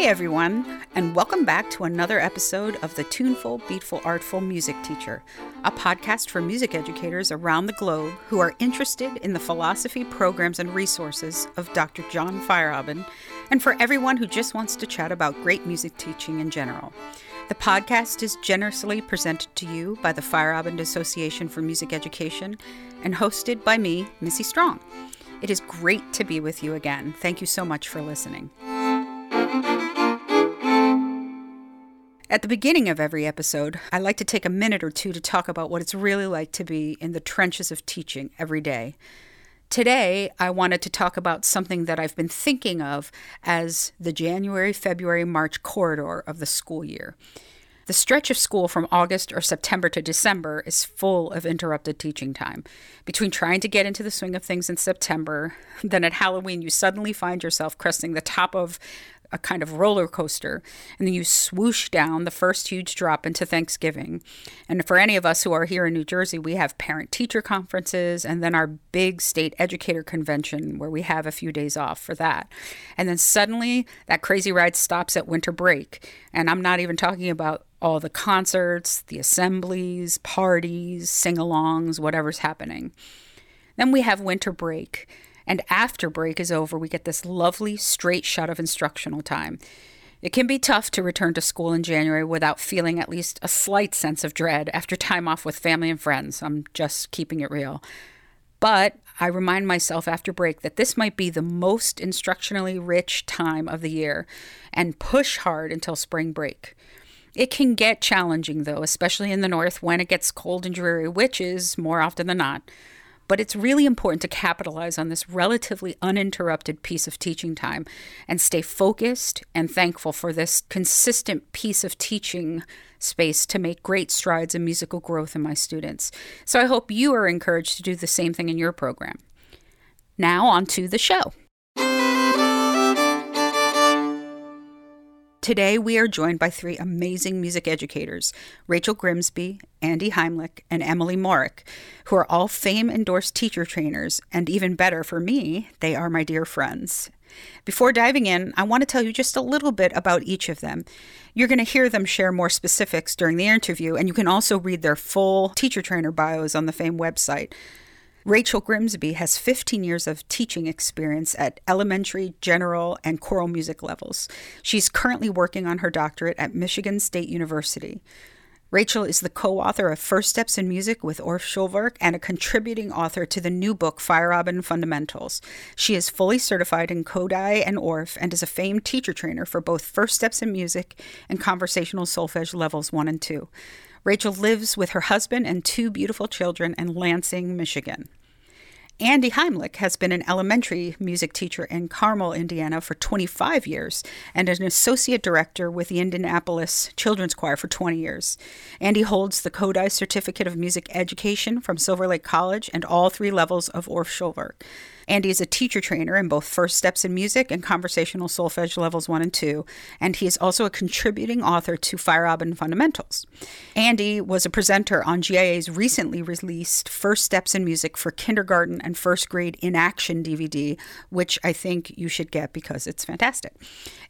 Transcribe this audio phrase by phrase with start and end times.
[0.00, 5.22] Hey everyone, and welcome back to another episode of the Tuneful, Beatful, Artful Music Teacher,
[5.62, 10.58] a podcast for music educators around the globe who are interested in the philosophy, programs,
[10.58, 12.02] and resources of Dr.
[12.08, 13.04] John Feierabend,
[13.50, 16.94] and for everyone who just wants to chat about great music teaching in general.
[17.50, 22.56] The podcast is generously presented to you by the Feierabend Association for Music Education
[23.04, 24.80] and hosted by me, Missy Strong.
[25.42, 27.12] It is great to be with you again.
[27.18, 28.48] Thank you so much for listening.
[32.30, 35.20] At the beginning of every episode, I like to take a minute or two to
[35.20, 38.94] talk about what it's really like to be in the trenches of teaching every day.
[39.68, 43.10] Today, I wanted to talk about something that I've been thinking of
[43.42, 47.16] as the January, February, March corridor of the school year.
[47.86, 52.32] The stretch of school from August or September to December is full of interrupted teaching
[52.32, 52.62] time.
[53.04, 56.70] Between trying to get into the swing of things in September, then at Halloween, you
[56.70, 58.78] suddenly find yourself cresting the top of
[59.32, 60.62] a kind of roller coaster,
[60.98, 64.22] and then you swoosh down the first huge drop into Thanksgiving.
[64.68, 67.42] And for any of us who are here in New Jersey, we have parent teacher
[67.42, 72.00] conferences and then our big state educator convention where we have a few days off
[72.00, 72.50] for that.
[72.96, 76.08] And then suddenly that crazy ride stops at winter break.
[76.32, 82.38] And I'm not even talking about all the concerts, the assemblies, parties, sing alongs, whatever's
[82.38, 82.92] happening.
[83.76, 85.08] Then we have winter break.
[85.46, 89.58] And after break is over, we get this lovely straight shot of instructional time.
[90.22, 93.48] It can be tough to return to school in January without feeling at least a
[93.48, 96.42] slight sense of dread after time off with family and friends.
[96.42, 97.82] I'm just keeping it real.
[98.60, 103.68] But I remind myself after break that this might be the most instructionally rich time
[103.68, 104.26] of the year
[104.72, 106.76] and push hard until spring break.
[107.34, 111.08] It can get challenging, though, especially in the north when it gets cold and dreary,
[111.08, 112.70] which is more often than not.
[113.30, 117.86] But it's really important to capitalize on this relatively uninterrupted piece of teaching time
[118.26, 122.64] and stay focused and thankful for this consistent piece of teaching
[122.98, 126.10] space to make great strides in musical growth in my students.
[126.44, 129.20] So I hope you are encouraged to do the same thing in your program.
[130.18, 131.32] Now, on to the show.
[135.40, 138.34] Today, we are joined by three amazing music educators
[138.66, 141.66] Rachel Grimsby, Andy Heimlich, and Emily Morick,
[142.04, 146.24] who are all FAME endorsed teacher trainers, and even better for me, they are my
[146.24, 147.10] dear friends.
[147.64, 150.60] Before diving in, I want to tell you just a little bit about each of
[150.60, 150.84] them.
[151.32, 154.58] You're going to hear them share more specifics during the interview, and you can also
[154.58, 157.54] read their full teacher trainer bios on the FAME website.
[158.24, 164.28] Rachel Grimsby has 15 years of teaching experience at elementary, general, and choral music levels.
[164.62, 168.02] She's currently working on her doctorate at Michigan State University.
[168.70, 172.20] Rachel is the co author of First Steps in Music with Orff Schulwerk and a
[172.20, 175.40] contributing author to the new book Feierabend Fundamentals.
[175.74, 179.60] She is fully certified in Kodály and Orff and is a famed teacher trainer for
[179.60, 183.48] both First Steps in Music and Conversational Solfege levels 1 and 2.
[184.02, 188.08] Rachel lives with her husband and two beautiful children in Lansing, Michigan.
[188.98, 194.02] Andy Heimlich has been an elementary music teacher in Carmel, Indiana for 25 years
[194.34, 198.36] and an associate director with the Indianapolis Children's Choir for 20 years.
[198.78, 203.30] Andy holds the Kodály Certificate of Music Education from Silver Lake College and all three
[203.30, 204.62] levels of Orff Schulwerk.
[205.10, 209.08] Andy is a teacher trainer in both First Steps in Music and Conversational Solfege levels
[209.08, 209.66] 1 and 2,
[210.00, 213.26] and he is also a contributing author to Feierabend Fundamentals.
[213.74, 218.96] Andy was a presenter on GIA's recently released First Steps in Music for Kindergarten and
[218.96, 220.78] First Grade in Action DVD,
[221.08, 223.54] which I think you should get because it's fantastic.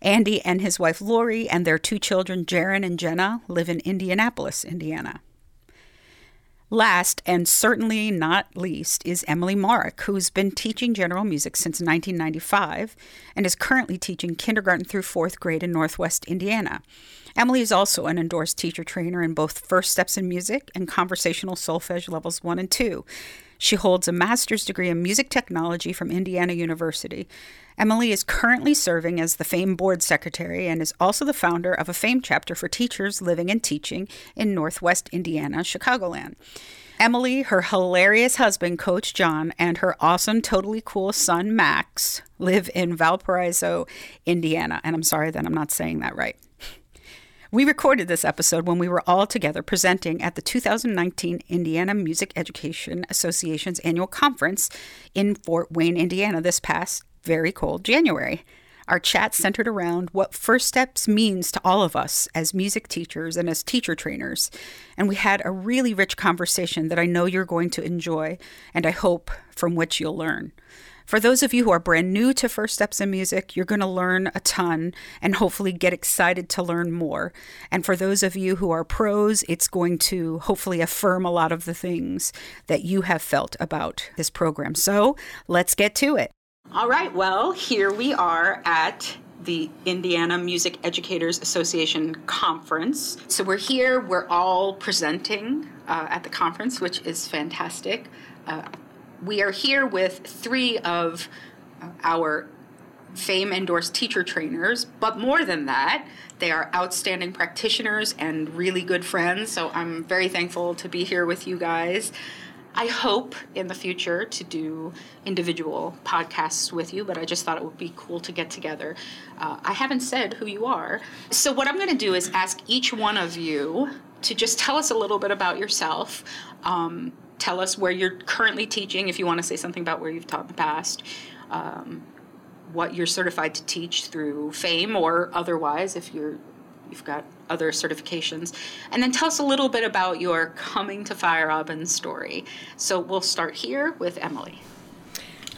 [0.02, 4.66] Andy and his wife Lori and their two children, Jaron and Jenna, live in Indianapolis,
[4.66, 5.22] Indiana.
[6.72, 12.94] Last, and certainly not least, is Emily Morick, who's been teaching general music since 1995
[13.34, 16.80] and is currently teaching kindergarten through fourth grade in Northwest Indiana.
[17.36, 21.56] Emily is also an endorsed teacher trainer in both First Steps in Music and Conversational
[21.56, 23.04] Solfege levels 1 and 2.
[23.58, 27.28] She holds a master's degree in music technology from Indiana University.
[27.78, 31.88] Emily is currently serving as the FAME board secretary and is also the founder of
[31.88, 36.34] a FAME chapter for teachers living and teaching in Northwest Indiana, Chicagoland.
[36.98, 42.94] Emily, her hilarious husband, Coach John, and her awesome, totally cool son, Max, live in
[42.94, 43.86] Valparaiso,
[44.26, 44.82] Indiana.
[44.84, 46.36] And I'm sorry that I'm not saying that right.
[47.52, 52.32] We recorded this episode when we were all together presenting at the 2019 Indiana Music
[52.36, 54.70] Education Association's annual conference
[55.14, 58.42] in Fort Wayne, Indiana, this past very cold January.
[58.88, 63.36] Our chat centered around what First Steps means to all of us as music teachers
[63.36, 64.50] and as teacher trainers.
[64.96, 68.36] And we had a really rich conversation that I know you're going to enjoy
[68.74, 70.50] and I hope from which you'll learn.
[71.06, 73.78] For those of you who are brand new to First Steps in Music, you're going
[73.80, 74.92] to learn a ton
[75.22, 77.32] and hopefully get excited to learn more.
[77.70, 81.52] And for those of you who are pros, it's going to hopefully affirm a lot
[81.52, 82.32] of the things
[82.66, 84.74] that you have felt about this program.
[84.74, 85.14] So
[85.46, 86.32] let's get to it.
[86.72, 93.16] All right, well, here we are at the Indiana Music Educators Association conference.
[93.26, 98.06] So we're here, we're all presenting uh, at the conference, which is fantastic.
[98.46, 98.68] Uh,
[99.20, 101.28] we are here with three of
[102.04, 102.48] our
[103.16, 106.06] FAME endorsed teacher trainers, but more than that,
[106.38, 109.50] they are outstanding practitioners and really good friends.
[109.50, 112.12] So I'm very thankful to be here with you guys.
[112.74, 114.92] I hope in the future to do
[115.24, 118.96] individual podcasts with you, but I just thought it would be cool to get together.
[119.38, 121.00] Uh, I haven't said who you are.
[121.30, 123.90] So, what I'm going to do is ask each one of you
[124.22, 126.24] to just tell us a little bit about yourself.
[126.62, 130.10] Um, tell us where you're currently teaching, if you want to say something about where
[130.10, 131.02] you've taught in the past.
[131.50, 132.04] Um,
[132.72, 136.38] what you're certified to teach through FAME or otherwise, if you're
[136.90, 138.52] you've got other certifications.
[138.90, 142.44] And then tell us a little bit about your coming to Feierabend story.
[142.76, 144.60] So we'll start here with Emily.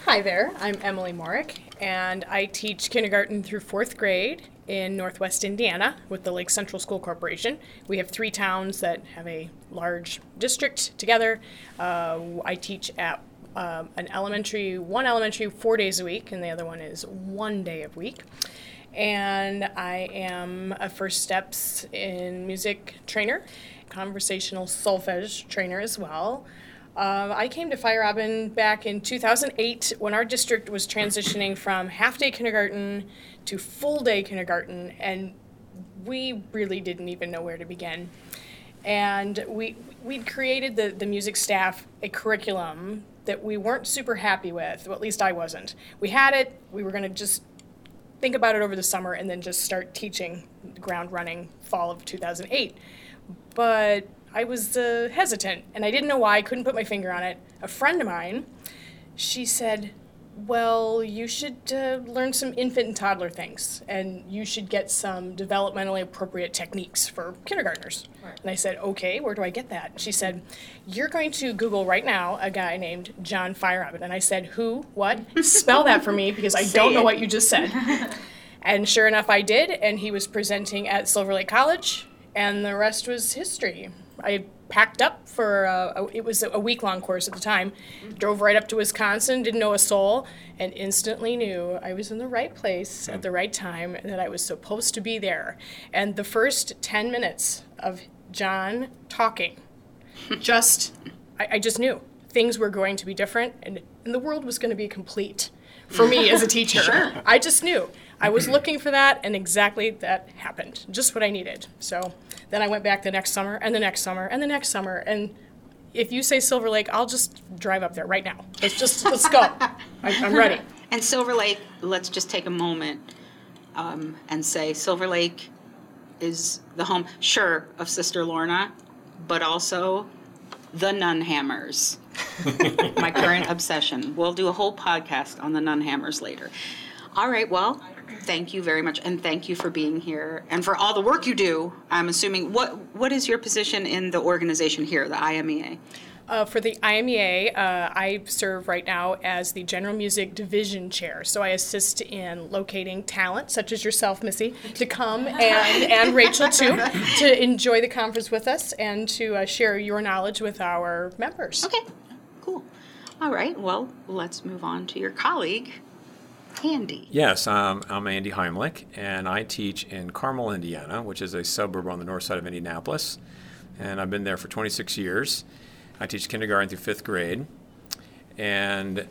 [0.04, 5.96] Hi there, I'm Emily Morick, and I teach kindergarten through fourth grade in Northwest Indiana
[6.08, 7.56] with the Lake Central School Corporation.
[7.86, 11.40] We have three towns that have a large district together.
[11.78, 13.22] Uh, I teach at
[13.54, 17.62] um, an elementary, one elementary, four days a week, and the other one is one
[17.62, 18.22] day a week
[18.94, 23.42] and I am a First Steps in Music trainer,
[23.88, 26.44] conversational solfege trainer as well.
[26.94, 32.18] Um, I came to Feierabend back in 2008 when our district was transitioning from half
[32.18, 33.08] day kindergarten
[33.46, 35.32] to full day kindergarten, and
[36.04, 38.10] we really didn't even know where to begin.
[38.84, 44.50] And we, we'd created the, the music staff a curriculum that we weren't super happy
[44.52, 45.74] with, well, at least I wasn't.
[46.00, 47.42] We had it, we were going to just
[48.22, 50.48] think about it over the summer and then just start teaching
[50.80, 52.74] ground running fall of 2008.
[53.54, 56.36] But I was uh, hesitant and I didn't know why.
[56.36, 57.36] I couldn't put my finger on it.
[57.60, 58.46] A friend of mine,
[59.16, 59.90] she said,
[60.34, 65.36] well, you should uh, learn some infant and toddler things, and you should get some
[65.36, 68.08] developmentally appropriate techniques for kindergartners.
[68.24, 68.40] Right.
[68.40, 70.00] And I said, okay, where do I get that?
[70.00, 70.42] She said,
[70.86, 74.00] you're going to Google right now a guy named John Feierabend.
[74.00, 75.20] And I said, who, what?
[75.44, 77.70] Spell that for me because I don't know what you just said.
[78.62, 82.74] and sure enough, I did, and he was presenting at Silver Lake College, and the
[82.74, 83.90] rest was history.
[84.22, 87.70] I packed up for a, a, it was a week long course at the time.
[87.70, 88.14] Mm-hmm.
[88.14, 90.26] Drove right up to Wisconsin, didn't know a soul,
[90.58, 94.18] and instantly knew I was in the right place at the right time and that
[94.18, 95.58] I was supposed to be there.
[95.92, 99.60] And the first ten minutes of John talking,
[100.40, 100.94] just
[101.38, 104.58] I, I just knew things were going to be different and, and the world was
[104.58, 105.50] going to be complete
[105.86, 106.80] for me as a teacher.
[106.80, 107.12] Sure.
[107.26, 107.90] I just knew.
[108.22, 110.86] I was looking for that, and exactly that happened.
[110.90, 111.66] Just what I needed.
[111.80, 112.14] So
[112.50, 114.98] then I went back the next summer, and the next summer, and the next summer,
[114.98, 115.34] and
[115.92, 118.44] if you say Silver Lake, I'll just drive up there right now.
[118.62, 119.40] Let's just let's go.
[120.02, 120.60] I, am ready.
[120.90, 123.14] And Silver Lake, let's just take a moment
[123.74, 125.50] um, and say Silver Lake
[126.20, 128.72] is the home, sure, of Sister Lorna,
[129.26, 130.06] but also
[130.72, 131.98] the Nunhammers.
[133.00, 134.14] My current obsession.
[134.14, 136.50] We'll do a whole podcast on the Nunhammers later.
[137.16, 137.82] All right, well,
[138.20, 141.26] thank you very much, and thank you for being here and for all the work
[141.26, 141.72] you do.
[141.90, 145.78] I'm assuming what what is your position in the organization here, the IMEA?
[146.28, 151.24] Uh, for the IMEA, uh, I serve right now as the General Music Division Chair.
[151.24, 156.48] So I assist in locating talent, such as yourself, Missy, to come and, and Rachel
[156.48, 156.76] too,
[157.18, 161.64] to enjoy the conference with us and to uh, share your knowledge with our members.
[161.66, 161.90] Okay,
[162.40, 162.62] cool.
[163.20, 165.72] All right, well, let's move on to your colleague,
[166.64, 167.08] Andy.
[167.10, 171.88] Yes, um, I'm Andy Heimlich, and I teach in Carmel, Indiana, which is a suburb
[171.88, 173.18] on the north side of Indianapolis.
[173.78, 175.44] And I've been there for 26 years.
[175.98, 177.46] I teach kindergarten through fifth grade.
[178.38, 179.06] And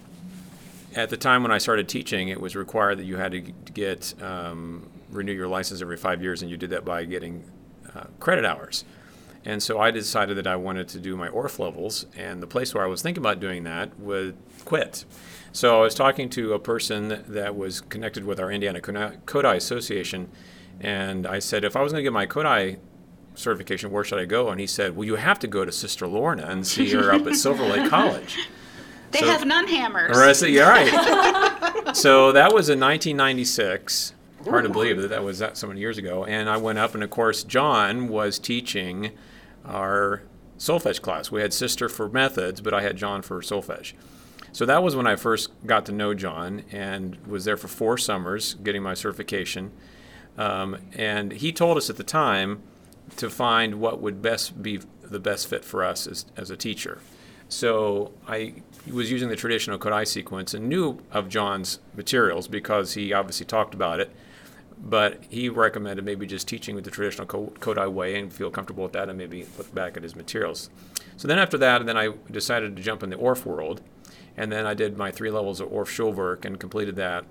[0.95, 4.13] at the time when I started teaching, it was required that you had to get
[4.21, 7.43] um, renew your license every five years, and you did that by getting
[7.95, 8.85] uh, credit hours.
[9.43, 12.73] And so I decided that I wanted to do my Orff levels, and the place
[12.73, 15.05] where I was thinking about doing that would quit.
[15.53, 20.29] So I was talking to a person that was connected with our Indiana Kodály Association,
[20.79, 22.77] and I said, if I was going to get my Kodály
[23.35, 24.49] certification, where should I go?
[24.49, 27.27] And he said, well, you have to go to Sister Lorna and see her up
[27.27, 28.37] at Silver Lake College.
[29.11, 30.11] They so, have Nunhammers.
[30.11, 31.91] Right, so, you're right.
[31.95, 34.13] so that was in 1996.
[34.45, 36.25] Hard to believe that that was that so many years ago.
[36.25, 39.11] And I went up, and of course, John was teaching
[39.65, 40.23] our
[40.57, 41.29] solfege class.
[41.29, 43.93] We had Sister for methods, but I had John for solfege.
[44.53, 47.97] So that was when I first got to know John and was there for four
[47.97, 49.71] summers getting my certification.
[50.37, 52.61] Um, and he told us at the time
[53.17, 56.99] to find what would best be the best fit for us as, as a teacher.
[57.49, 58.55] So I
[58.89, 63.73] was using the traditional Kodály sequence and knew of John's materials because he obviously talked
[63.73, 64.09] about it.
[64.83, 68.93] But he recommended maybe just teaching with the traditional Kodály way and feel comfortable with
[68.93, 70.69] that and maybe look back at his materials.
[71.17, 73.81] So then after that, and then I decided to jump in the Orff world.
[74.37, 77.25] And then I did my three levels of Orff Schulwerk and completed that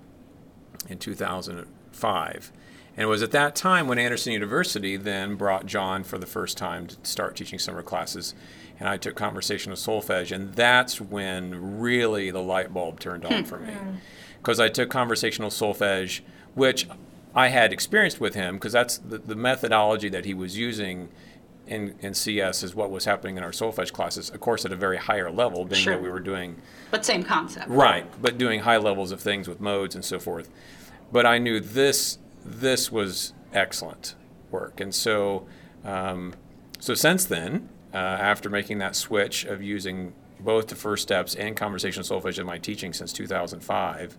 [0.87, 2.51] in 2005.
[2.97, 6.57] And it was at that time when Anderson University then brought John for the first
[6.57, 8.35] time to start teaching summer classes.
[8.79, 13.43] And I took conversational solfege, and that's when really the light bulb turned on hmm.
[13.43, 13.73] for me.
[13.73, 13.95] Hmm.
[14.39, 16.21] Because I took conversational solfege,
[16.55, 16.87] which
[17.33, 21.09] I had experienced with him, because that's the, the methodology that he was using
[21.67, 24.75] in, in CS is what was happening in our solfege classes, of course, at a
[24.75, 25.95] very higher level, being Sure.
[25.95, 27.69] that we were doing But same concept.
[27.69, 30.49] Right, but doing high levels of things with modes and so forth.
[31.11, 34.15] But I knew this this was excellent
[34.51, 35.47] work, and so
[35.83, 36.33] um,
[36.79, 41.55] so since then, uh, after making that switch of using both the first steps and
[41.55, 44.17] conversational solfege in my teaching since 2005,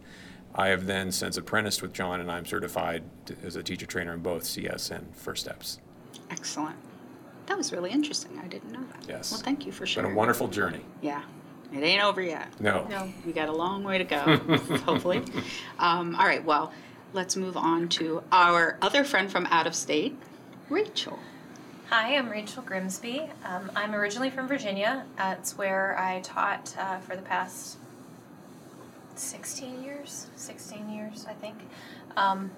[0.55, 4.15] I have then since apprenticed with John, and I'm certified to, as a teacher trainer
[4.15, 5.81] in both CS and first steps.
[6.31, 6.77] Excellent.
[7.47, 8.39] That was really interesting.
[8.39, 9.09] I didn't know that.
[9.09, 9.33] Yes.
[9.33, 10.07] Well, thank you for sharing.
[10.07, 10.83] It's been a wonderful journey.
[11.01, 11.23] Yeah.
[11.73, 12.49] It ain't over yet.
[12.61, 12.87] No.
[12.89, 13.13] No.
[13.25, 14.19] We got a long way to go,
[14.85, 15.23] hopefully.
[15.79, 16.73] Um, all right, well,
[17.13, 20.17] let's move on to our other friend from out of state,
[20.69, 21.19] Rachel.
[21.89, 23.29] Hi, I'm Rachel Grimsby.
[23.45, 25.05] Um, I'm originally from Virginia.
[25.17, 27.77] That's where I taught uh, for the past
[29.15, 31.57] 16 years, 16 years, I think.
[32.17, 32.51] Um,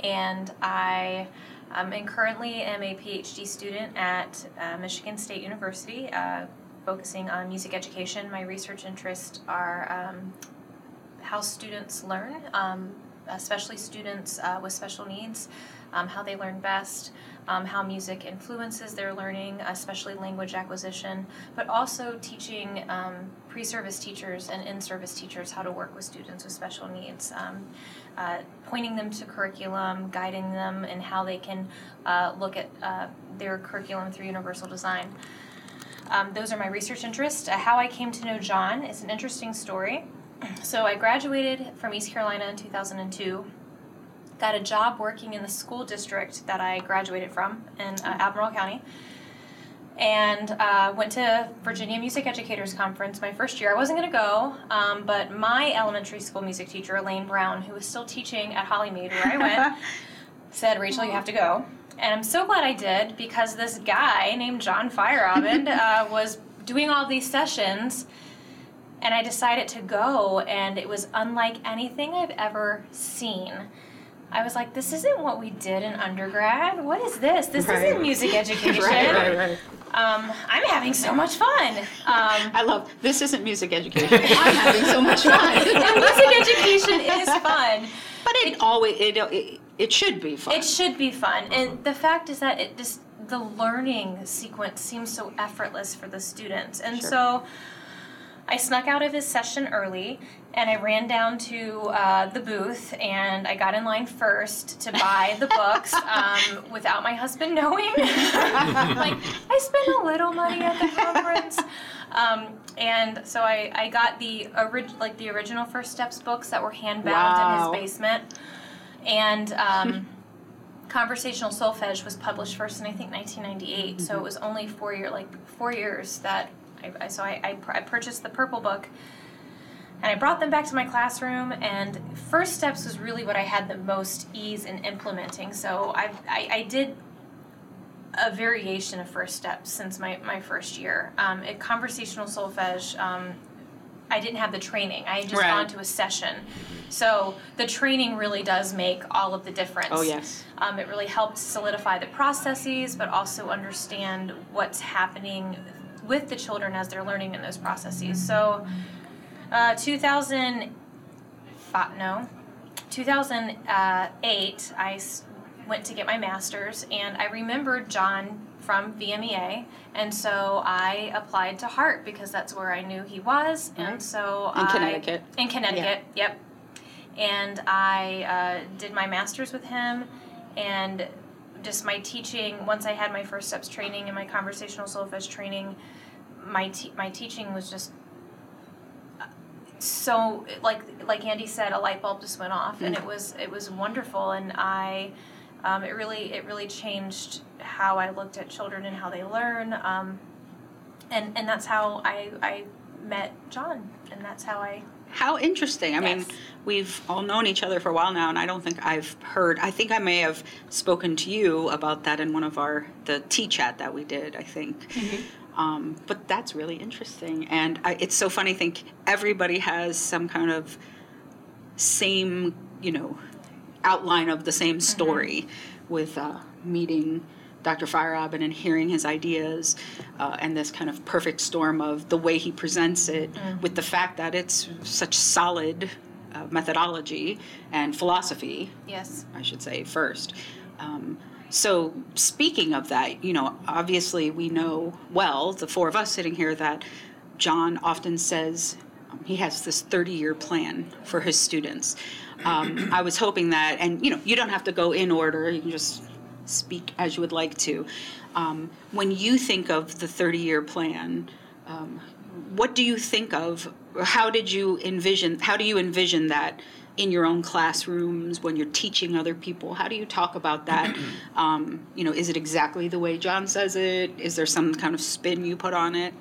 [0.00, 1.26] and I
[1.74, 6.46] um, and currently am a PhD student at uh, Michigan State University, uh,
[6.86, 8.30] focusing on music education.
[8.30, 10.32] My research interests are um,
[11.20, 12.94] how students learn, um,
[13.28, 15.48] especially students uh, with special needs,
[15.92, 17.10] um, how they learn best,
[17.48, 21.26] um, how music influences their learning, especially language acquisition,
[21.56, 23.14] but also teaching um,
[23.48, 27.32] pre service teachers and in service teachers how to work with students with special needs.
[28.16, 31.68] Uh, pointing them to curriculum, guiding them in how they can
[32.06, 35.14] uh, look at uh, their curriculum through universal design.
[36.10, 37.48] Um, those are my research interests.
[37.48, 40.04] Uh, how I came to know John is an interesting story.
[40.62, 43.44] So I graduated from East Carolina in 2002.
[44.38, 48.52] Got a job working in the school district that I graduated from in uh, Albemarle
[48.52, 48.82] County.
[49.96, 53.72] And uh, went to Virginia Music Educators Conference my first year.
[53.72, 57.72] I wasn't going to go, um, but my elementary school music teacher, Elaine Brown, who
[57.72, 59.78] was still teaching at Hollymead where I went,
[60.50, 61.64] said, Rachel, you have to go.
[61.98, 66.90] And I'm so glad I did because this guy named John Feierabend uh, was doing
[66.90, 68.06] all these sessions
[69.02, 73.52] and I decided to go, and it was unlike anything I've ever seen.
[74.32, 76.82] I was like, this isn't what we did in undergrad.
[76.82, 77.46] What is this?
[77.46, 77.84] This Right.
[77.84, 78.82] isn't music education.
[78.82, 79.58] Right, right, right.
[79.92, 81.76] Um, I'm having so much fun.
[81.78, 84.08] Um, I love this isn't music education.
[84.22, 85.56] I'm having so much fun.
[85.56, 87.86] and music education is fun.
[88.24, 90.54] but it always it, it it should be fun.
[90.54, 91.44] It should be fun.
[91.52, 96.20] And the fact is that it just the learning sequence seems so effortless for the
[96.20, 96.80] students.
[96.80, 97.10] And Sure.
[97.10, 97.42] so
[98.48, 100.20] I snuck out of his session early
[100.54, 104.92] and I ran down to uh, the booth and I got in line first to
[104.92, 107.90] buy the books um, without my husband knowing.
[107.96, 109.16] like,
[109.50, 111.58] I spent a little money at the conference.
[112.12, 112.46] Um,
[112.78, 116.70] and so I, I got the orig- like the original First Steps books that were
[116.70, 117.72] hand bound Wow.
[117.72, 118.34] in his basement.
[119.06, 120.06] And um,
[120.88, 125.10] Conversational Solfege was published first in I think 1998, so it was only four year
[125.10, 126.50] like four years that
[126.82, 128.88] I, I so I, I, pur- I purchased the purple book,
[130.02, 131.52] and I brought them back to my classroom.
[131.52, 135.52] And First Steps was really what I had the most ease in implementing.
[135.52, 136.96] So I I, I did
[138.18, 141.12] a variation of First Steps since my, my first year.
[141.18, 143.34] Um, at Conversational Solfege, um,
[144.10, 145.04] I didn't have the training.
[145.06, 145.50] I had just Right.
[145.50, 146.36] gone to a session.
[146.88, 149.88] So the training really does make all of the difference.
[149.90, 150.44] oh yes.
[150.58, 155.56] Um, it really helped solidify the processes, but also understand what's happening
[156.06, 158.24] with the children as they're learning in those processes.
[158.24, 158.64] So,
[159.50, 162.28] uh, 2005, no,
[162.90, 165.00] 2008, I
[165.66, 171.58] went to get my master's, and I remembered John from VMEA, and so I applied
[171.60, 173.88] to Hartt because that's where I knew he was, Right.
[173.88, 175.22] and so In I- Connecticut.
[175.38, 176.38] In Connecticut, yep
[177.18, 178.24] and I
[178.68, 180.04] uh, did my master's with him,
[180.54, 181.06] and
[181.62, 182.66] just my teaching.
[182.66, 185.76] Once I had my first steps training and my conversational solfege training,
[186.44, 187.90] my te- my teaching was just
[189.18, 189.24] uh,
[189.78, 193.50] so like like Andy said, a light bulb just went off, and it was it
[193.50, 195.12] was wonderful, and I.
[195.64, 199.72] Um, it really it really changed how I looked at children and how they learn,
[199.72, 200.18] um,
[201.10, 202.64] and and that's how I I
[203.02, 205.94] met John, and that's how I How interesting.
[205.96, 206.26] I mean,
[206.64, 209.58] we've all known each other for a while now, and I don't think I've heard.
[209.60, 213.20] I think I may have spoken to you about that in one of our the
[213.28, 214.36] tea chat that we did.
[214.36, 214.86] I think.
[215.56, 218.50] Um, but that's really interesting, and I, it's so funny.
[218.50, 220.76] I think everybody has some kind of
[221.76, 223.18] same, you know,
[223.86, 225.46] outline of the same story
[225.88, 227.24] with uh, meeting
[227.62, 227.86] Dr.
[227.86, 229.76] Feierabend and hearing his ideas
[230.18, 233.82] uh, and this kind of perfect storm of the way he presents it with the
[233.82, 235.90] fact that it's such solid
[236.32, 237.38] uh, methodology
[237.72, 240.34] and philosophy, yes I should say, first.
[240.78, 246.10] Um, so, speaking of that, you know, obviously we know well, the four of us
[246.10, 246.84] sitting here, that
[247.38, 248.76] John often says
[249.10, 251.96] um, he has this 30 year plan for his students.
[252.44, 255.50] Um, I was hoping that, and you know, you don't have to go in order,
[255.50, 256.02] you can just
[256.44, 257.86] speak as you would like to.
[258.34, 261.28] Um, when you think of the 30 year plan,
[261.66, 262.00] um,
[262.54, 266.60] what do you think of how did you envision how do you envision that
[266.96, 269.74] in your own classrooms when you're teaching other people?
[269.74, 270.96] How do you talk about that?
[271.36, 274.10] Um, you know is it exactly the way john says it?
[274.18, 276.14] Is there some kind of spin you put on it?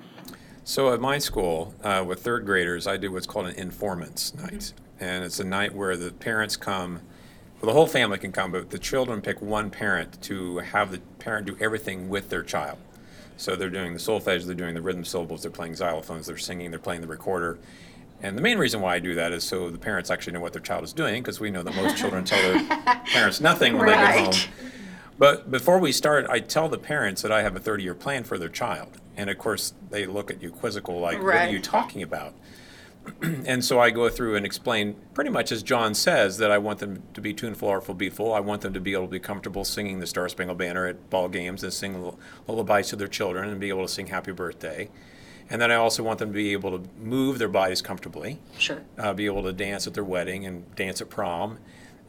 [0.65, 4.73] So at my school, uh, with third graders, I do what's called an informance night,
[4.99, 7.01] and it's a night where the parents come.
[7.61, 10.99] Well, the whole family can come, but the children pick one parent to have the
[11.19, 12.77] parent do everything with their child.
[13.37, 16.69] So they're doing the solfege, they're doing the rhythm syllables, they're playing xylophones, they're singing,
[16.69, 17.57] they're playing the recorder.
[18.21, 20.53] And the main reason why I do that is so the parents actually know what
[20.53, 23.87] their child is doing, because we know that most children tell their parents nothing when
[23.87, 24.53] they get home.
[25.17, 28.23] But before we start, I tell the parents that I have a 30 year plan
[28.23, 28.97] for their child.
[29.17, 32.33] And of course, they look at you quizzical, like, what are you talking about?
[33.45, 36.79] and so I go through and explain pretty much as John says that I want
[36.79, 38.33] them to be tuneful, artful, beatful.
[38.33, 41.09] I want them to be able to be comfortable singing the Star Spangled Banner at
[41.09, 42.13] ball games and sing
[42.47, 44.89] lullabies to their children and be able to sing Happy Birthday.
[45.49, 48.81] And then I also want them to be able to move their bodies comfortably sure
[48.97, 51.59] uh, be able to dance at their wedding and dance at prom,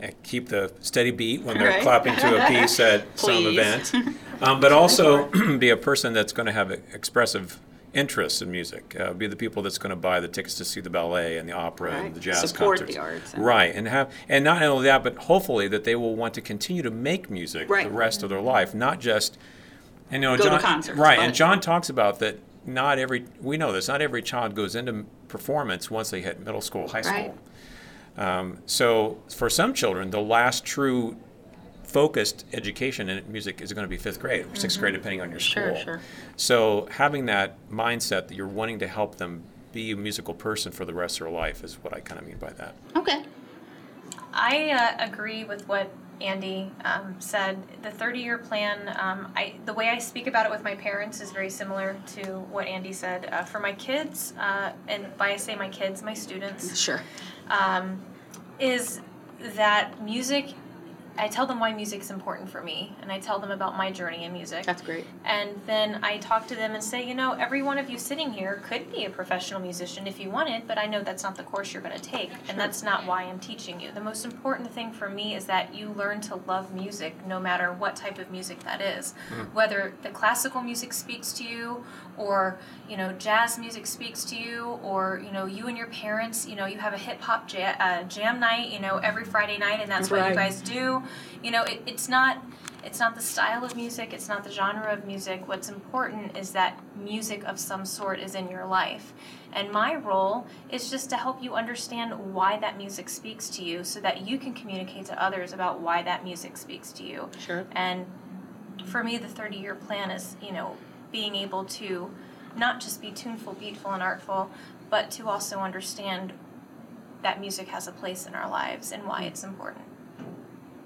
[0.01, 1.83] and keep the steady beat when they're Right.
[1.83, 3.93] clapping to a piece at some event,
[4.41, 5.27] um, but also
[5.59, 7.61] be a person that's going to have expressive
[7.97, 8.95] interests in music.
[9.01, 11.49] Uh, be the people that's going to buy the tickets to see the ballet and
[11.49, 12.05] the opera Right.
[12.07, 12.95] and the jazz Support concerts.
[12.95, 13.75] the arts and- right?
[13.75, 16.91] And have and not only that, but hopefully that they will want to continue to
[16.91, 17.89] make music Right.
[17.89, 19.39] the rest of their life, not just.
[20.11, 21.19] And you know, Go John, concerts, right?
[21.19, 22.39] And John talks about that.
[22.69, 23.87] Not every we know this.
[23.89, 27.05] Not every child goes into performance once they hit middle school, high Right.
[27.33, 27.39] school.
[28.19, 31.17] Um, so for some children, the last true
[31.97, 35.31] focused education in music is going to be fifth grade or 6th grade, depending on
[35.31, 35.63] your school.
[35.63, 35.77] Mm-hmm.
[35.77, 36.01] Sure, sure.
[36.37, 40.85] So having that mindset that you're wanting to help them be a musical person for
[40.85, 42.75] the rest of their life is what I kind of mean by that.
[42.95, 43.25] okay
[44.35, 47.57] I uh, agree with what Andy um, said.
[47.81, 51.33] The 30-year plan, um, I, the way I speak about it with my parents is
[51.33, 53.31] very similar to what Andy said.
[53.33, 57.01] Uh, for my kids, uh, and by I say my kids, my students, sure
[57.49, 57.99] um,
[58.59, 59.01] is
[59.57, 60.53] that music.
[61.19, 64.25] I tell them why music's important for me, and I tell them about my journey
[64.25, 64.65] in music.
[64.65, 67.91] that's great And then I talk to them and say, you know, every one of
[67.91, 71.23] you sitting here could be a professional musician if you wanted, but I know that's
[71.23, 73.93] not the course you're going to take, and that's not why I'm teaching you.
[73.93, 77.73] The most important thing for me is that you learn to love music no matter
[77.73, 79.15] what type of music that is.
[79.31, 79.55] Mm-hmm.
[79.55, 81.85] Whether the classical music speaks to you,
[82.19, 86.47] or, you know, jazz music speaks to you, or, you know, you and your parents,
[86.47, 89.59] you know, you have a hip hop jam, uh, jam night, you know, every Friday
[89.59, 91.03] night, and that's what you guys do.
[91.43, 92.43] You know, it, it's not
[92.87, 95.49] it's not the style of music, it's not the genre of music.
[95.49, 99.13] What's important is that music of some sort is in your life.
[99.53, 103.83] And my role is just to help you understand why that music speaks to you
[103.83, 107.29] so that you can communicate to others about why that music speaks to you.
[107.39, 107.67] Sure.
[107.73, 108.07] And
[108.85, 110.77] for me, the 30 year plan is, you know,
[111.17, 112.11] being able to
[112.59, 114.51] not just be tuneful, beatful, and artful,
[114.91, 116.31] but to also understand
[117.23, 119.87] that music has a place in our lives and why it's important.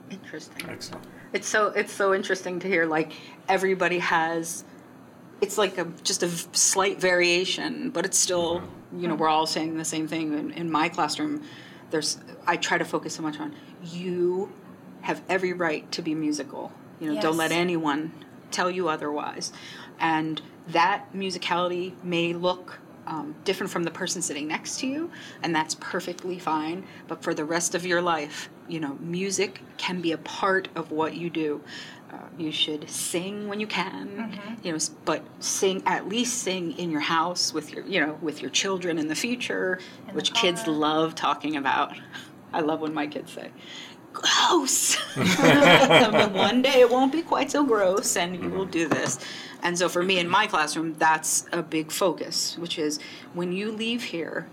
[0.09, 1.05] interesting Excellent.
[1.33, 3.13] It's so it's so interesting to hear like
[3.49, 4.65] everybody has
[5.41, 8.63] it's like a just a slight variation, but it's still
[8.97, 11.43] you know we're all saying the same thing in, in my classroom.
[11.91, 14.53] There's I try to focus so much on you
[15.01, 16.71] have every right to be musical.
[17.01, 18.13] You know, don't let anyone
[18.51, 19.53] tell you otherwise.
[19.99, 25.11] And that musicality may look um, different from the person sitting next to you,
[25.43, 26.85] and that's perfectly fine.
[27.09, 30.91] But for the rest of your life, you know, music can be a part of
[30.93, 31.61] what you do.
[32.13, 34.67] Uh, you should sing when you can, Mm-hmm.
[34.67, 38.43] you know, but sing at least sing in your house with your, you know, with
[38.43, 41.97] your children in the future, In the which kids love talking about.
[42.53, 43.51] I love when my kids say,
[44.13, 48.71] "Gross." but one day it won't be quite so gross, and you will mm-hmm.
[48.71, 49.19] do this.
[49.63, 52.99] And so for me in my classroom, that's a big focus, which is
[53.35, 54.47] when you leave here,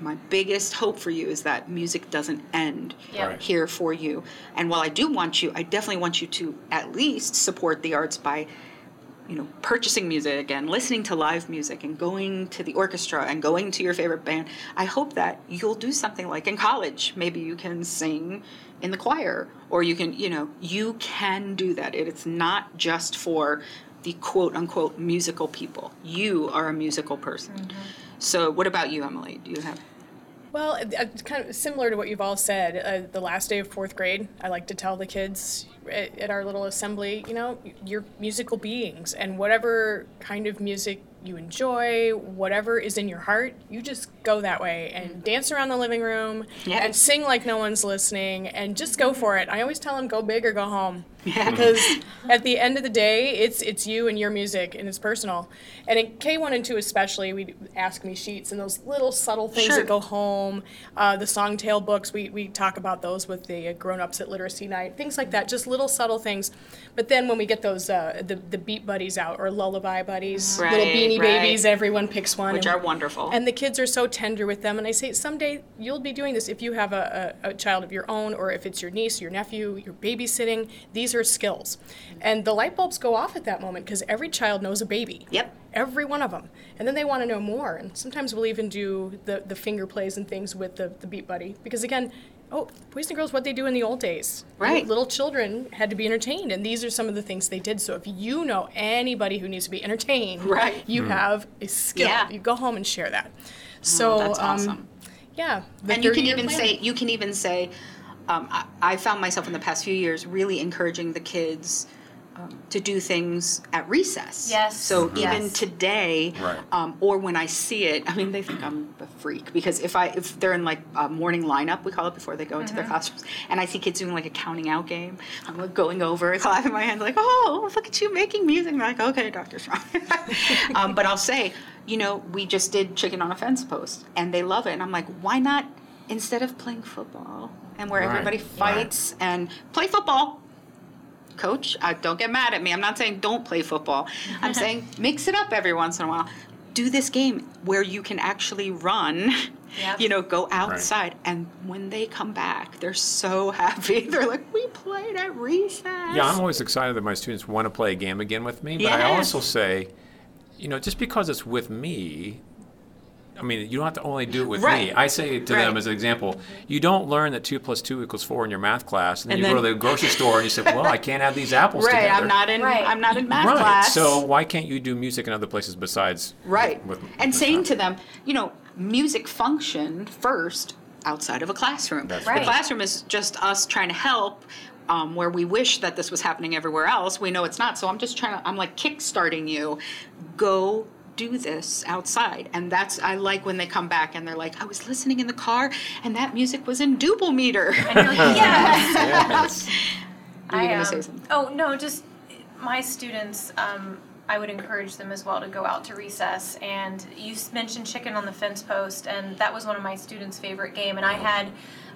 [0.00, 2.94] my biggest hope for you is that music doesn't end.
[3.14, 3.40] Right.
[3.40, 4.22] here for you.
[4.56, 7.94] And while I do want you, I definitely want you to at least support the
[7.94, 8.46] arts by
[9.28, 13.40] you know, purchasing music and listening to live music and going to the orchestra and
[13.40, 14.48] going to your favorite band.
[14.76, 17.12] I hope that you'll do something like in college.
[17.16, 18.42] Maybe you can sing
[18.82, 21.94] in the choir or you can, you know, you can do that.
[21.94, 23.62] It's not just for
[24.02, 25.92] the quote unquote musical people.
[26.02, 27.54] You are a musical person.
[27.54, 27.78] Mm-hmm.
[28.18, 29.40] So, what about you, Emily?
[29.44, 29.80] Do you have
[30.52, 32.76] Well, it's kind of similar to what you've all said.
[32.76, 36.30] Uh, the last day of fourth grade, I like to tell the kids at, at
[36.30, 42.12] our little assembly, you know, you're musical beings, and whatever kind of music you enjoy,
[42.16, 46.00] whatever is in your heart, you just go that way and dance around the living
[46.00, 46.78] room Yeah.
[46.82, 49.48] and sing like no one's listening and just go for it.
[49.50, 51.04] I always tell them, go big or go home.
[51.24, 51.50] Yeah.
[51.50, 51.78] Because
[52.28, 55.48] at the end of the day, it's it's you and your music, and it's personal.
[55.86, 59.48] And in K one and two especially, we ask me sheets and those little subtle
[59.48, 59.76] things Sure.
[59.78, 60.62] that go home.
[60.96, 64.28] Uh, the SongTale books, we, we talk about those with the uh, grown ups at
[64.30, 66.52] literacy night, things like that, just little subtle things.
[66.96, 70.58] But then when we get those uh, the the beat buddies out or lullaby buddies,
[70.58, 71.42] little beanie right.
[71.42, 73.30] babies, everyone picks one, which and- are wonderful.
[73.30, 74.78] and the kids are so tender with them.
[74.78, 77.84] And I say, someday you'll be doing this if you have a, a, a child
[77.84, 80.68] of your own, or if it's your niece, your nephew, you're babysitting.
[80.92, 81.78] These are skills.
[82.20, 85.26] And the light bulbs go off at that moment because every child knows a baby.
[85.30, 85.56] Yep.
[85.72, 86.50] Every one of them.
[86.78, 87.76] And then they want to know more.
[87.76, 91.26] And sometimes we'll even do the, the finger plays and things with the, the Beat
[91.26, 91.54] Buddy.
[91.62, 92.12] Because again,
[92.52, 94.44] oh, boys and girls, what they do in the old days.
[94.58, 94.86] Right.
[94.86, 96.50] Little children had to be entertained.
[96.52, 97.80] And these are some of the things they did.
[97.80, 100.82] So if you know anybody who needs to be entertained, Right.
[100.86, 102.08] you have a skill.
[102.08, 102.28] Yeah.
[102.28, 103.30] You go home and share that.
[103.80, 104.88] So Oh, that's um, awesome.
[105.36, 105.62] yeah.
[105.88, 106.58] and you can even plan.
[106.58, 107.70] say you can even say
[108.30, 111.86] um, I, I found myself in the past few years really encouraging the kids
[112.36, 114.48] um, to do things at recess.
[114.50, 115.52] Yes, so even yes.
[115.52, 116.58] today Right.
[116.72, 119.96] um, or when i see it i mean they think i'm a freak because if
[119.96, 122.72] i if they're in like a morning lineup we call it before they go into
[122.74, 126.00] their classrooms and i see kids doing like a counting out game i'm like going
[126.02, 128.72] over clapping my hands like oh look at you making music.
[128.72, 129.80] And I'm like okay dr strong.
[130.74, 131.52] Um, but i'll say
[131.86, 134.82] you know we just did chicken on a fence post and they love it and
[134.82, 135.66] i'm like why not
[136.08, 138.10] instead of playing football and where Right.
[138.10, 140.40] everybody fights and play football.
[141.36, 142.72] Coach uh, don't get mad at me.
[142.72, 144.06] I'm not saying don't play football.
[144.42, 146.28] I'm saying mix it up every once in a while.
[146.74, 149.32] Do this game where you can actually run
[149.80, 150.00] Yep.
[150.00, 151.12] you know go outside.
[151.14, 151.16] Right.
[151.24, 154.00] and when they come back they're so happy.
[154.08, 155.84] They're like we played at recess.
[156.14, 158.76] Yeah, I'm always excited that my students want to play a game again with me.
[158.78, 159.88] But I also say,
[160.58, 162.40] you know, just because it's with me,
[163.40, 164.92] I mean, you don't have to only do it with me.
[164.92, 168.22] I say to them as an example, you don't learn that two plus two equals
[168.22, 170.44] four in your math class, and then And you go to the grocery store and
[170.44, 172.22] you say, well, I can't have these apples right together.
[172.22, 172.86] i'm not in Right.
[172.86, 173.56] i'm not in math right.
[173.56, 176.84] class So why can't you do music in other places besides Right.
[176.86, 177.66] With, and with saying math?
[177.68, 180.76] to them, you know, music function first
[181.06, 182.06] outside of a classroom.
[182.08, 182.40] That's right.
[182.40, 184.44] The classroom is just us trying to help.
[184.88, 187.78] Um, where we wish that this was happening everywhere else, we know it's not.
[187.78, 189.78] So I'm just trying to, I'm like kickstarting you.
[190.36, 190.84] Go
[191.20, 192.48] do this outside.
[192.54, 195.26] And that's, I like when they come back and they're like, I was listening in
[195.26, 195.70] the car
[196.02, 197.74] and that music was in duple meter.
[197.90, 198.96] And you're like, yes.
[198.96, 199.68] Yes.
[200.50, 201.26] Were you gonna um, say something?
[201.30, 202.04] Oh no, just
[202.60, 203.52] my students.
[203.56, 206.56] Um, I would encourage them as well to go out to recess.
[206.62, 210.38] And you mentioned chicken on the fence post, and that was one of my students'
[210.38, 210.96] favorite game.
[210.98, 211.48] And I had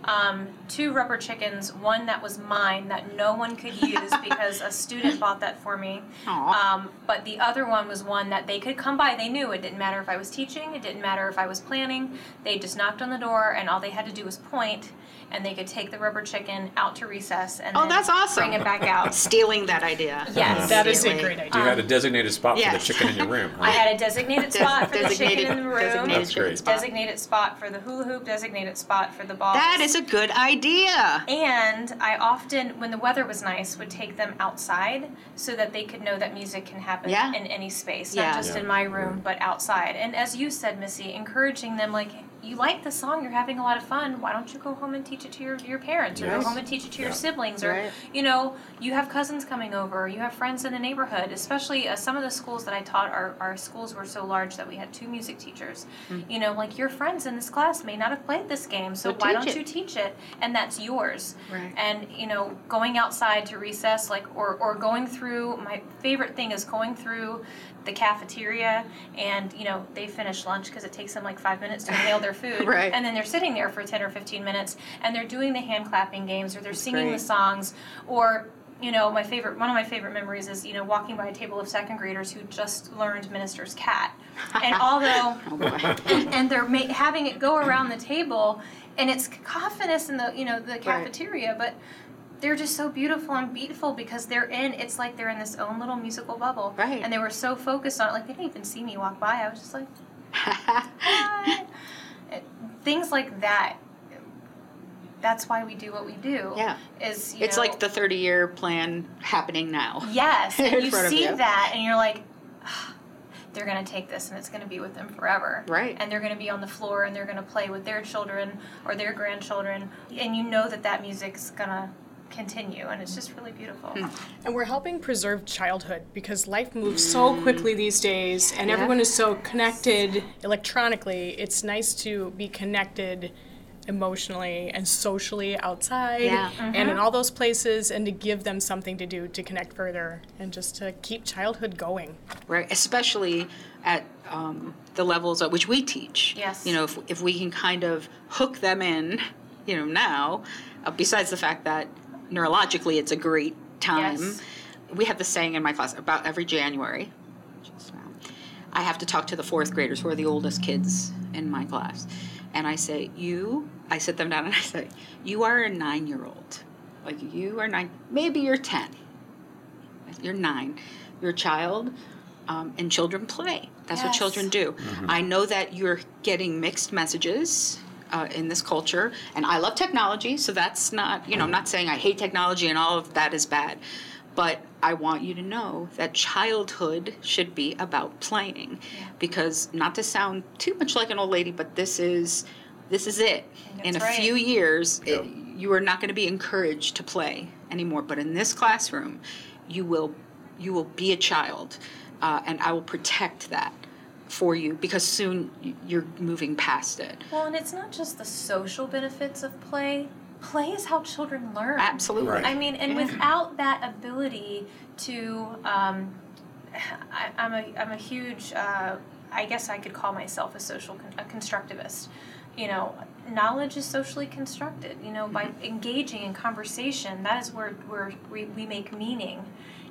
[0.04, 1.72] um, two rubber chickens.
[1.72, 5.76] One that was mine that no one could use because a student bought that for
[5.76, 6.02] me.
[6.26, 9.14] Um, but the other one was one that they could come by.
[9.14, 10.74] They knew it didn't matter if I was teaching.
[10.74, 12.18] It didn't matter if I was planning.
[12.44, 14.92] They just knocked on the door, and all they had to do was point,
[15.34, 18.44] and they could take the rubber chicken out to recess and Oh, then that's awesome.
[18.48, 19.14] bring it back out.
[19.24, 20.26] Stealing that idea.
[20.34, 20.58] Yes.
[20.58, 20.66] Uh-huh.
[20.68, 21.34] That is a Immediately.
[21.36, 21.62] great You idea.
[21.70, 23.50] had a designated spot for the chicken in your room.
[23.60, 25.78] I had a designated spot for the chicken in the room.
[25.80, 26.58] designated That's great.
[26.58, 26.74] spot.
[26.74, 28.24] Designated spot for the hula hoop.
[28.24, 29.54] Designated spot for the ball.
[29.54, 31.24] That is a good idea.
[31.28, 35.84] And I often, when the weather was nice, would take them outside so that they
[35.84, 37.28] could know that music can happen Yeah.
[37.34, 38.26] in any space, Yeah.
[38.26, 38.60] not just Yeah.
[38.60, 39.96] in my room, but outside.
[39.96, 42.10] And as you said, Missy, encouraging them, like,
[42.44, 44.20] you like the song, you're having a lot of fun.
[44.20, 46.42] Why don't you go home and teach it to your, your parents, or Yes.
[46.42, 47.92] go home and teach it to your siblings, or Right.
[48.12, 51.32] you know, you have cousins coming over, you have friends in the neighborhood.
[51.32, 54.56] Especially uh, some of the schools that I taught, our our schools were so large
[54.56, 55.86] that we had two music teachers.
[56.28, 59.10] You know, like your friends in this class may not have played this game, so
[59.10, 59.56] So why don't it.
[59.56, 60.16] you teach it?
[60.40, 61.34] And that's yours.
[61.50, 61.72] Right.
[61.76, 65.56] And you know, going outside to recess, like or or going through.
[65.58, 67.44] My favorite thing is going through
[67.84, 68.84] the cafeteria,
[69.16, 72.18] and you know, they finish lunch because it takes them like five minutes to inhale
[72.18, 72.92] their food, Right.
[72.92, 75.86] And then they're sitting there for ten or fifteen minutes, and they're doing the hand
[75.86, 77.12] clapping games, or they're singing great.
[77.14, 77.74] the songs,
[78.06, 78.48] or
[78.82, 81.34] you know, my favorite one of my favorite memories is you know walking by a
[81.34, 84.12] table of second graders who just learned Minister's Cat,
[84.62, 88.60] and although Oh and, and they're ma- having it go around the table,
[88.98, 91.74] and it's cacophonous in the you know the cafeteria, but
[92.44, 94.74] they're just so beautiful and beautiful because they're in.
[94.74, 97.02] It's like they're in this own little musical bubble, Right.
[97.02, 99.40] And they were so focused on it, like they didn't even see me walk by.
[99.42, 99.86] I was just like,
[102.30, 102.44] It-
[102.82, 103.78] things like that.
[105.22, 106.52] That's why we do what we do.
[106.54, 106.76] Yeah.
[107.00, 110.06] is you it's know, like the 30 year plan happening now.
[110.10, 111.34] Yes, and you see you.
[111.34, 112.20] that, and you're like,
[112.62, 112.94] "Ah,
[113.54, 115.64] they're going to take this, and it's going to be with them forever.
[115.66, 115.96] Right.
[115.98, 118.02] And they're going to be on the floor, and they're going to play with their
[118.02, 121.88] children or their grandchildren, and you know that that music's going to
[122.34, 123.90] continue, and it's just really beautiful.
[123.90, 124.06] Hmm.
[124.44, 129.12] And we're helping preserve childhood because life moves so quickly these days and everyone is
[129.12, 131.30] so connected electronically.
[131.38, 133.32] It's nice to be connected
[133.86, 136.50] emotionally and socially outside Yeah.
[136.58, 140.22] and in all those places and to give them something to do to connect further
[140.38, 142.16] and just to keep childhood going.
[142.48, 142.66] right?
[142.72, 143.46] Especially
[143.84, 146.34] at um, the levels at which we teach.
[146.36, 146.64] Yes.
[146.64, 149.20] You know, if, if we can kind of hook them in,
[149.66, 150.42] you know, now,
[150.86, 151.86] uh, besides the fact that
[152.34, 154.40] neurologically it's a great time, Yes.
[154.94, 157.10] we have the saying in my class about every January.
[157.60, 158.00] which is now,
[158.72, 161.64] I have to talk to the fourth graders who are the oldest kids in my
[161.64, 162.06] class.
[162.52, 164.88] And I say, You, I sit them down and I say,
[165.24, 166.62] You are a nine year old.
[167.04, 168.88] Like, you are nine, maybe you're 10
[170.22, 170.78] you're nine,
[171.20, 171.90] you're a child,
[172.48, 173.68] um, and children play.
[173.86, 174.74] That's what children do.
[175.08, 177.78] I know that you're getting mixed messages
[178.14, 181.68] uh, in this culture, and I love technology, so that's not, you know, I'm not
[181.68, 183.74] saying I hate technology and all of that is bad,
[184.34, 188.78] but I want you to know that childhood should be about playing,
[189.18, 192.44] because not to sound too much like an old lady, but this is.
[192.90, 193.42] This is it.
[193.82, 194.20] In a right.
[194.20, 195.24] few years, it,
[195.56, 198.02] you are not going to be encouraged to play anymore.
[198.02, 199.20] But in this classroom,
[199.74, 200.10] you will
[200.64, 201.78] you will be a child,
[202.20, 203.72] uh, and I will protect that
[204.34, 205.50] for you because soon
[205.86, 207.16] you're moving past it.
[207.30, 210.08] Well, and it's not just the social benefits of play.
[210.40, 211.78] Play is how children learn.
[211.78, 212.30] Absolutely.
[212.30, 212.44] Right.
[212.44, 214.66] I mean, and without that ability
[214.98, 216.12] to, um,
[217.12, 218.52] I, I'm a I'm a huge.
[218.52, 218.96] Uh,
[219.30, 222.08] I guess I could call myself a social con- a constructivist.
[222.56, 222.94] You know,
[223.30, 224.96] knowledge is socially constructed.
[225.02, 229.44] You know, by engaging in conversation, that is where where we, we make meaning.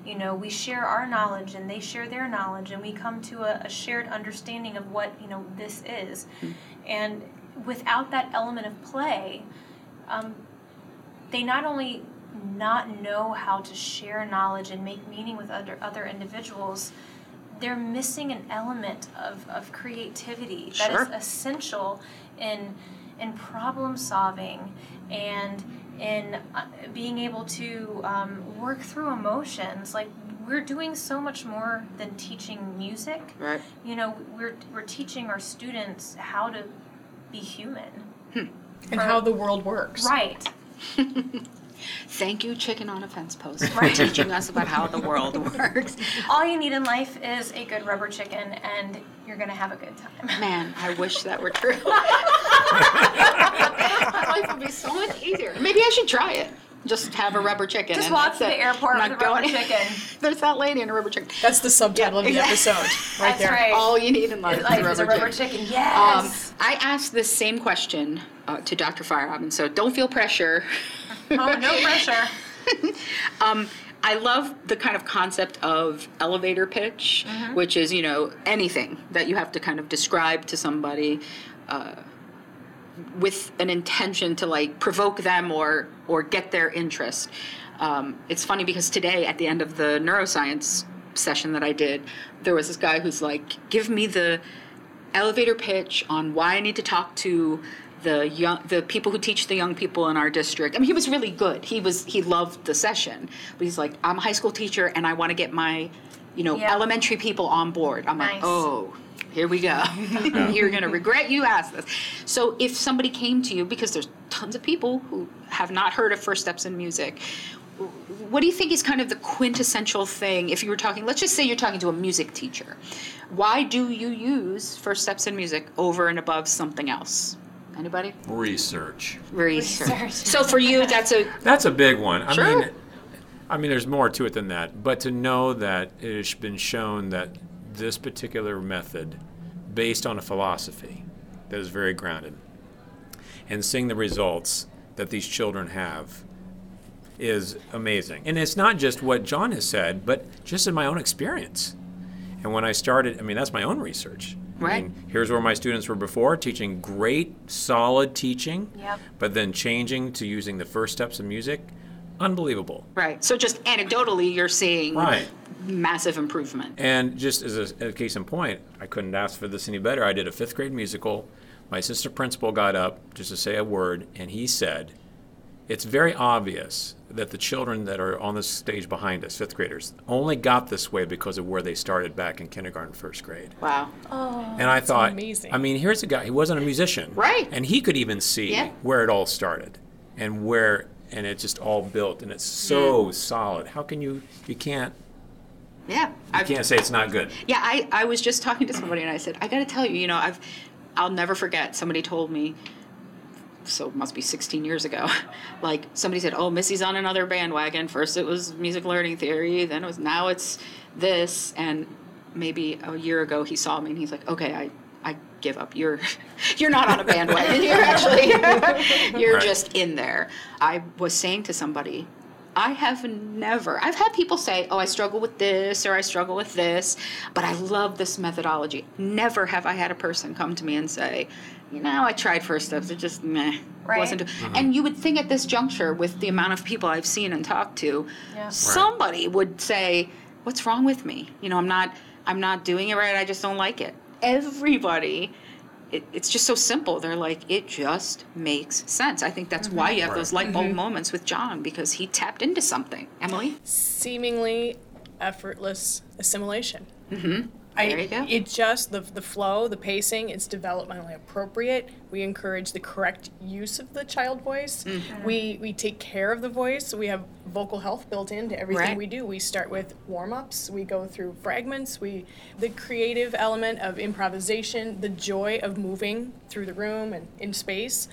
[0.05, 3.43] You know, we share our knowledge and they share their knowledge, and we come to
[3.43, 6.27] a, a shared understanding of what you know this is.
[6.85, 7.21] And
[7.65, 9.43] without that element of play,
[10.09, 10.35] um,
[11.31, 12.03] they not only
[12.55, 16.91] not know how to share knowledge and make meaning with other other individuals,
[17.59, 21.09] they're missing an element of, of creativity that is Sure.
[21.13, 22.01] essential
[22.37, 22.75] in
[23.23, 24.73] in problem solving
[25.09, 25.63] and
[25.99, 29.93] in uh, being able to um, work through emotions.
[29.93, 30.09] Like
[30.47, 33.21] we're doing so much more than teaching music.
[33.39, 33.61] Right.
[33.83, 36.63] You know, we're we're teaching our students how to
[37.31, 38.03] be human.
[38.91, 40.05] And how the world works.
[40.05, 40.45] Right.
[42.07, 45.95] Thank you, Chicken on a Fence Post, for teaching us about how the world works.
[46.29, 49.75] All you need in life is a good rubber chicken, and you're gonna have a
[49.75, 50.39] good time.
[50.39, 51.75] Man, I wish that were true.
[51.85, 51.93] My
[54.39, 55.55] life would be so much easier.
[55.59, 56.49] Maybe I should try it.
[56.85, 57.95] Just have a rubber chicken.
[57.95, 58.59] Just and walk to the it.
[58.59, 59.87] airport I'm with a rubber chicken.
[60.19, 61.29] There's that lady in a rubber chicken.
[61.41, 62.71] That's the subtitle of the exactly.
[62.71, 63.51] episode right That's there.
[63.51, 63.71] right.
[63.73, 65.59] All you need in life, is, Life a is a rubber rubber chicken.
[65.59, 65.75] chicken.
[65.75, 66.53] Um, Yes.
[66.59, 69.05] I asked this same question uh, to Dr.
[69.05, 70.65] Feierabend, so don't feel pressure.
[71.31, 72.27] oh, no pressure.
[73.39, 73.69] Um,
[74.03, 79.27] I love the kind of concept of elevator pitch, which is, you know, anything that
[79.29, 81.21] you have to kind of describe to somebody
[81.69, 81.95] uh,
[83.17, 87.29] with an intention to like provoke them or or get their interest.
[87.79, 90.85] Um, it's funny because today at the end of the neuroscience
[91.15, 92.03] session that I did,
[92.43, 94.41] there was this guy who's like, "Give me the
[95.13, 97.61] elevator pitch on why I need to talk to
[98.03, 100.75] the young the people who teach the young people in our district.
[100.75, 101.65] I mean, he was really good.
[101.65, 105.07] He was he loved the session, but he's like, I'm a high school teacher and
[105.07, 105.89] I want to get my,
[106.35, 106.73] you know, Yeah.
[106.73, 108.05] elementary people on board.
[108.07, 108.93] I'm like, oh,
[109.31, 109.81] here we go.
[110.51, 111.85] You're going to regret you asked this.
[112.25, 116.11] So, if somebody came to you, because there's tons of people who have not heard
[116.11, 117.19] of First Steps in Music,
[118.29, 121.19] what do you think is kind of the quintessential thing if you were talking let's
[121.19, 122.77] just say you're talking to a music teacher
[123.31, 127.35] why do you use first steps in music over and above something else
[127.77, 129.19] anybody Research.
[129.31, 130.11] research, Research.
[130.13, 132.21] so for you that's a That's a big one.
[132.21, 132.59] I Sure.
[132.59, 132.69] mean,
[133.49, 134.83] I mean, there's more to it than that.
[134.83, 137.35] But to know that it has been shown that
[137.73, 139.19] this particular method,
[139.73, 141.03] based on a philosophy
[141.49, 142.33] that is very grounded,
[143.49, 146.23] and seeing the results that these children have,
[147.19, 148.23] is amazing.
[148.25, 151.75] And it's not just what John has said, but just in my own experience.
[152.43, 154.35] And when I started, I mean, that's my own research.
[154.59, 154.83] I Right.
[154.83, 158.99] mean, here's where my students were before, teaching great, solid teaching, Yep.
[159.19, 161.61] but then changing to using the first steps of music,
[162.19, 162.85] unbelievable.
[162.95, 165.27] right so just anecdotally you're seeing Right.
[165.67, 169.67] massive improvement And just as a, a case in point, I couldn't ask for this
[169.67, 170.03] any better.
[170.05, 171.27] I did a fifth grade musical.
[171.71, 174.91] My assistant principal got up just to say a word, and he said,
[175.67, 179.93] It's very obvious that the children that are on the stage behind us, fifth graders,
[180.07, 183.53] only got this way because of where they started back in kindergarten, first grade.
[183.61, 185.53] wow Oh, And I thought, amazing.
[185.53, 187.11] I mean, here's a guy, he wasn't a musician.
[187.13, 187.47] Right.
[187.51, 188.71] And he could even see Yeah.
[188.81, 189.77] where it all started
[190.17, 193.67] and where, and it just all built, and it's so solid.
[193.67, 194.93] How can you, you can't,
[195.87, 197.29] yeah you I've- can't say it's not good.
[197.47, 199.85] Yeah, I, I was just talking to somebody and I said, I got to tell
[199.85, 200.39] you, you know, I've
[200.95, 201.75] I'll never forget.
[201.75, 202.53] Somebody told me,
[203.65, 205.07] so it must be 16 years ago.
[205.61, 207.87] Like somebody said, "Oh, Missy's on another bandwagon.
[207.87, 210.59] First it was music learning theory, then it was now it's
[210.95, 211.87] this." And
[212.35, 214.69] maybe a year ago he saw me and he's like, "Okay, I
[215.05, 215.73] I give up.
[215.75, 215.99] You're
[216.57, 217.63] you're not on a bandwagon.
[217.67, 218.27] You're actually
[219.21, 219.41] you're Right.
[219.43, 222.07] just in there." I was saying to somebody,
[222.57, 223.81] I have never.
[223.81, 226.97] I've had people say, "Oh, I struggle with this or I struggle with this,"
[227.33, 228.83] but I love this methodology.
[228.97, 231.29] Never have I had a person come to me and say,
[231.73, 232.89] "You know, I tried first steps.
[232.89, 233.99] It just meh, Right.
[233.99, 234.55] wasn't." Mm-hmm.
[234.55, 237.43] And you would think at this juncture, with the amount of people I've seen and
[237.43, 238.05] talked to,
[238.35, 238.43] Yeah.
[238.45, 238.53] Right.
[238.53, 240.09] somebody would say,
[240.43, 241.29] "What's wrong with me?
[241.41, 241.95] You know, I'm not.
[242.25, 243.15] I'm not doing it right.
[243.15, 245.31] I just don't like it." Everybody.
[245.91, 246.99] It, it's just so simple.
[246.99, 249.21] They're like, it just makes sense.
[249.21, 250.17] I think that's why you have Right.
[250.17, 250.75] those light bulb mm-hmm.
[250.75, 253.07] moments with John because he tapped into something.
[253.21, 253.57] Emily?
[253.63, 254.77] seemingly
[255.21, 256.87] effortless assimilation.
[257.11, 257.47] Mm-hmm.
[257.75, 258.25] I, There you go.
[258.29, 261.89] It just the the flow, the pacing, it's developmentally appropriate.
[262.11, 264.83] We encourage the correct use of the child voice.
[264.83, 265.23] Mm-hmm.
[265.23, 266.93] We we take care of the voice.
[266.93, 268.97] We have vocal health built into everything Right.
[268.97, 269.25] we do.
[269.25, 270.69] We start with warm ups.
[270.69, 271.99] We go through fragments.
[271.99, 272.25] We
[272.59, 278.07] the creative element of improvisation, the joy of moving through the room and in space.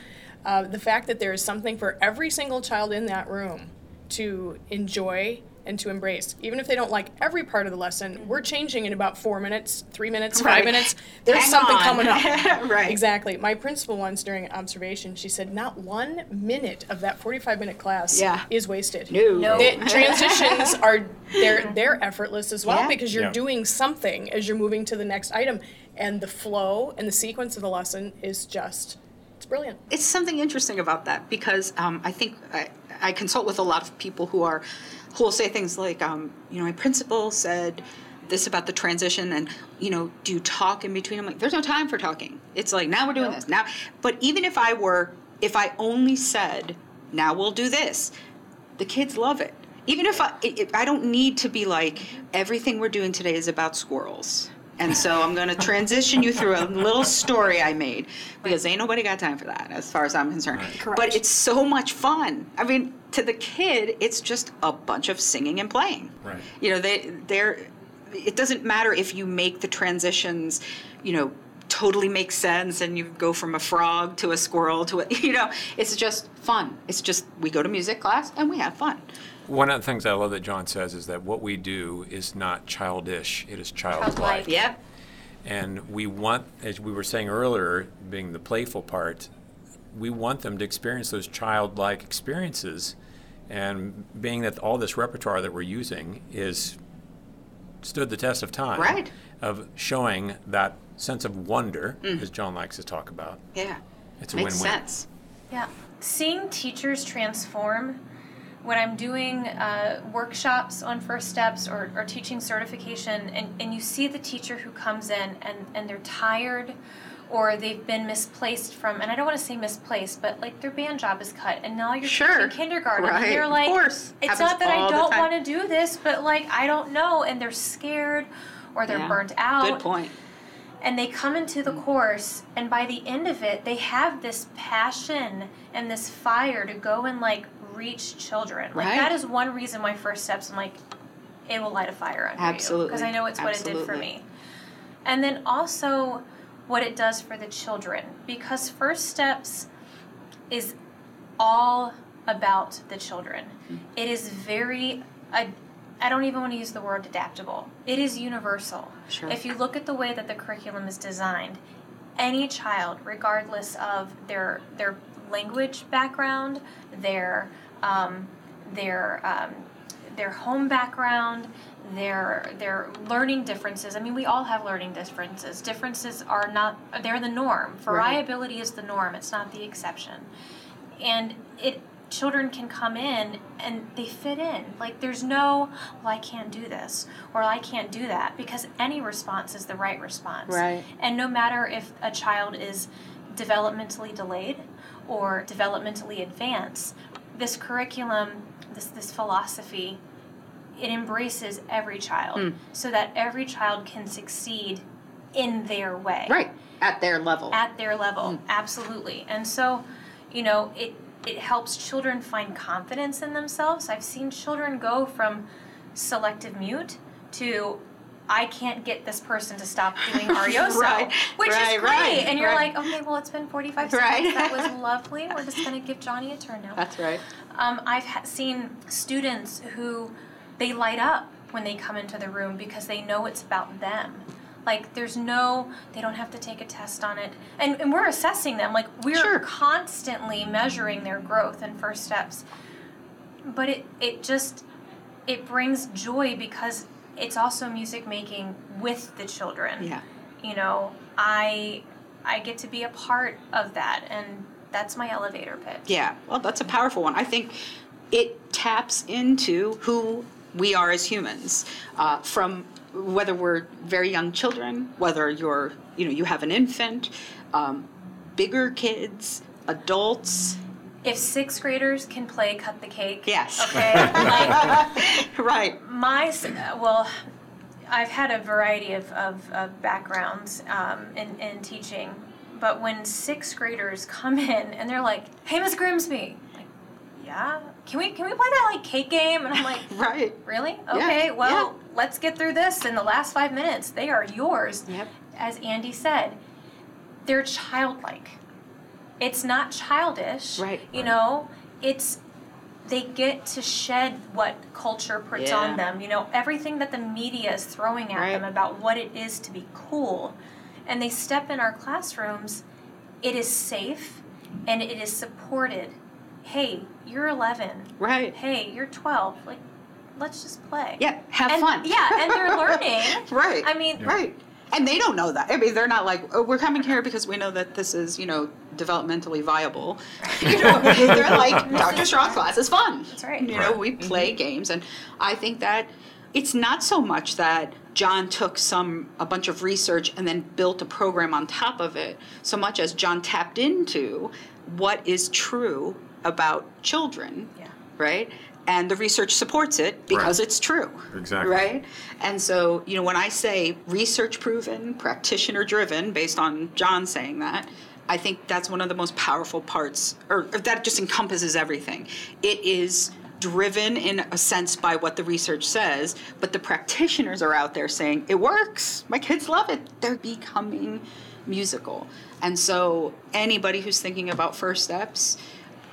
[0.44, 3.68] Uh, the fact that there is something for every single child in that room
[4.08, 6.34] to enjoy and to embrace.
[6.42, 8.28] Even if they don't like every part of the lesson, mm-hmm.
[8.28, 10.56] we're changing in about four minutes, three minutes, Right.
[10.56, 10.94] five minutes.
[11.24, 11.82] There's Hang something on.
[11.82, 12.20] coming up.
[12.70, 12.90] Right.
[12.90, 13.36] Exactly.
[13.36, 17.78] My principal once during an observation, she said, not one minute of that 45 minute
[17.78, 18.42] class Yeah.
[18.50, 19.10] is wasted.
[19.10, 19.34] No.
[19.38, 19.58] No.
[19.58, 22.88] The transitions are they're they're effortless as well Yeah.
[22.88, 23.32] because you're Yeah.
[23.32, 25.60] doing something as you're moving to the next item,
[25.96, 28.96] and the flow and the sequence of the lesson is just it's
[29.50, 29.78] brilliant.
[29.90, 32.70] It's something interesting about that because um, I think I,
[33.02, 34.62] I consult with a lot of people who are
[35.16, 37.82] who will say things like, um, you know, my principal said
[38.28, 39.48] this about the transition, and
[39.80, 41.18] you know, do you talk in between?
[41.18, 42.40] I'm like, there's no time for talking.
[42.54, 43.66] It's like now we're doing this now.
[44.02, 46.76] But even if I were, if I only said,
[47.12, 48.12] now we'll do this,
[48.78, 49.52] the kids love it.
[49.88, 52.00] Even if I, it- I don't need to be like
[52.32, 54.48] everything we're doing today is about squirrels.
[54.80, 58.06] And so I'm going to transition you through a little story I made
[58.42, 60.62] because ain't nobody got time for that as far as I'm concerned.
[60.96, 62.50] But it's so much fun.
[62.56, 66.10] I mean, to the kid, it's just a bunch of singing and playing.
[66.24, 66.38] Right.
[66.62, 67.66] You know, they they're
[68.12, 70.62] it doesn't matter if you make the transitions,
[71.02, 71.30] you know,
[71.68, 75.32] totally make sense and you go from a frog to a squirrel to a you
[75.32, 76.78] know, it's just fun.
[76.88, 79.02] It's just we go to music class and we have fun.
[79.50, 82.36] One of the things I love that John says is that what we do is
[82.36, 84.14] not childish, it is childlike.
[84.14, 84.48] Childlike.
[84.48, 84.84] Yep.
[85.44, 89.28] And we want, as we were saying earlier, being the playful part,
[89.98, 92.94] we want them to experience those childlike experiences.
[93.48, 96.78] And being that all this repertoire that we're using is
[97.82, 98.80] stood the test of time.
[98.80, 99.10] Right.
[99.42, 102.22] Of showing that sense of wonder, mm.
[102.22, 103.40] as John likes to talk about.
[103.56, 103.78] Yeah.
[104.20, 104.80] It's a Makes win-win.
[104.80, 105.08] sense.
[105.50, 105.66] Yeah.
[105.98, 107.98] Seeing teachers transform
[108.62, 113.80] when I'm doing uh, workshops on first steps or, or teaching certification, and, and you
[113.80, 116.74] see the teacher who comes in and, and they're tired
[117.30, 120.72] or they've been misplaced from, and I don't want to say misplaced, but like their
[120.72, 122.26] band job is cut, and now you're Sure.
[122.48, 123.22] teaching kindergarten, Right.
[123.22, 124.12] and they're Of like, course.
[124.20, 127.22] it's Happens not that I don't want to do this, but like I don't know,
[127.22, 128.26] and they're scared
[128.74, 129.06] or they're Yeah.
[129.08, 129.62] burnt out.
[129.70, 130.10] Good point.
[130.82, 134.46] and they come into the course and by the end of it they have this
[134.56, 137.44] passion and this fire to go and like
[137.80, 138.66] reach children.
[138.74, 138.96] Like Right.
[138.98, 140.74] that is one reason why first steps i'm like
[141.48, 142.88] it will light a fire under Absolutely.
[142.88, 144.22] because i know it's what it did for me.
[145.10, 146.22] And then also
[146.68, 148.04] what it does for the children.
[148.26, 149.66] Because first steps
[150.50, 150.74] is
[151.38, 151.94] all
[152.26, 153.46] about the children.
[153.46, 153.76] Mm-hmm.
[153.96, 155.02] It is very
[155.32, 155.42] I,
[156.02, 157.60] I don't even want to use the word adaptable.
[157.86, 158.92] It is universal.
[159.08, 159.28] Sure.
[159.30, 161.56] if you look at the way that the curriculum is designed
[162.18, 164.92] any child regardless of their their
[165.32, 166.60] language background
[167.06, 167.48] their
[167.82, 168.28] um,
[168.72, 169.54] their um,
[170.16, 171.48] their home background
[171.94, 173.96] their their learning differences.
[173.96, 175.60] I mean we all have learning differences.
[175.60, 177.76] Differences are not they're the norm.
[177.78, 179.14] Variability is the norm.
[179.14, 180.26] It's not the exception.
[181.00, 184.64] And it children can come in and they fit in.
[184.78, 185.70] Like there's no
[186.02, 189.76] well i can't do this or i can't do that because any response is the
[189.76, 190.52] right response.
[190.52, 190.84] Right.
[191.00, 192.88] and no matter if a child is
[193.36, 194.56] developmentally delayed
[195.08, 196.94] or developmentally advanced
[197.38, 198.42] this curriculum
[198.74, 199.98] this this philosophy
[200.80, 202.50] it embraces every child Hmm.
[202.72, 204.80] so that every child can succeed
[205.34, 206.50] in their way Right.
[206.80, 207.52] At their level.
[207.54, 209.84] at their level absolutely and so
[210.32, 210.94] you know it
[211.26, 215.46] it helps children find confidence in themselves i've seen children go from
[215.94, 216.96] selective mute
[217.32, 217.78] to
[218.30, 222.24] i can't get this person to stop doing arioso Right, which right, is great right,
[222.26, 224.24] and you're like okay well it's been 45 Right.
[224.24, 227.20] seconds that was lovely we're just going to give johnny a turn now That's right.
[227.58, 230.10] um, I've ha- seen students who
[230.58, 234.22] they light up when they come into the room because they know it's about them.
[234.64, 238.06] Like there's no, they don't have to take a test on it, and, and we're
[238.06, 238.72] assessing them.
[238.74, 239.38] Like we're Sure.
[239.40, 242.44] constantly measuring their growth and first steps.
[243.44, 244.64] But it it just
[245.26, 246.86] it brings joy because
[247.20, 250.00] it's also music making with the children Yeah.
[250.42, 251.82] you know i
[252.24, 256.38] i get to be a part of that and that's my elevator pitch Yeah, well,
[256.38, 257.14] that's a powerful one.
[257.16, 257.52] I think
[258.12, 261.64] it taps into who we are as humans,
[261.96, 267.10] uh, from whether we're very young children, whether you're, you know, you have an infant,
[267.52, 267.88] um,
[268.36, 270.56] bigger kids, adults.
[271.04, 273.60] If sixth graders can play cut the cake Yes.
[273.68, 275.90] okay like right.
[275.90, 276.30] my
[276.80, 277.08] well
[277.88, 282.14] i've had a variety of, of, of backgrounds um, in, in teaching
[282.60, 286.66] but when sixth graders come in and they're like hey miss grimsby like
[287.24, 290.34] yeah can we can we play that like cake game and i'm like Right.
[290.46, 290.78] Really?
[290.86, 291.94] Yeah, Okay, well, yeah.
[291.96, 293.90] let's get through this in the last five minutes.
[293.90, 294.84] They are yours.
[294.88, 295.08] Yep.
[295.36, 296.36] As Andy said,
[297.26, 298.30] they're childlike.
[299.20, 300.58] It's not childish.
[300.58, 300.80] Right.
[300.92, 301.48] You know,
[301.82, 302.18] it's
[302.88, 305.58] they get to shed what culture puts Yeah.
[305.58, 306.00] on them.
[306.00, 308.32] You know, everything that the media is throwing at Right.
[308.32, 310.34] them about what it is to be cool.
[310.88, 312.64] And they step in our classrooms,
[313.22, 314.22] it is safe
[314.66, 315.90] and it is supported.
[316.42, 318.34] Hey, you're 11 Right.
[318.34, 319.36] hey, you're 12.
[319.46, 319.58] Like,
[320.18, 320.96] let's just play.
[320.98, 321.82] Yeah, have and, fun.
[321.84, 323.02] Yeah, and they're learning.
[323.30, 323.62] Right.
[323.66, 324.34] I mean, Right.
[324.72, 325.50] And they don't know that.
[325.50, 328.18] I mean, they're not like, oh, we're coming here because we know that this is,
[328.18, 328.48] you know,
[328.84, 329.98] developmentally viable.
[330.42, 332.04] You know, they're like, Dr.
[332.06, 333.04] Straw class is fun.
[333.04, 333.42] That's right.
[333.42, 334.36] You know, we play mm-hmm.
[334.36, 334.70] games.
[334.70, 334.82] And
[335.20, 335.86] I think that
[336.32, 340.80] it's not so much that John took some, a bunch of research and then built
[340.80, 344.30] a program on top of it, so much as John tapped into
[344.76, 347.66] what is true about children Yeah.
[347.98, 348.30] right?
[348.66, 350.46] And the research supports it because Right.
[350.46, 350.90] it's true.
[351.16, 351.50] Exactly.
[351.52, 351.84] Right?
[352.20, 357.40] And so, you know, when I say research proven, practitioner driven, based on John saying
[357.40, 357.68] that,
[358.10, 362.08] I think that's one of the most powerful parts, or, or that just encompasses everything.
[362.42, 367.54] It is driven in a sense by what the research says, but the practitioners are
[367.54, 369.04] out there saying, it works.
[369.08, 369.80] My kids love it.
[370.00, 371.00] They're becoming
[371.46, 372.08] musical.
[372.42, 375.38] And so, anybody who's thinking about first steps,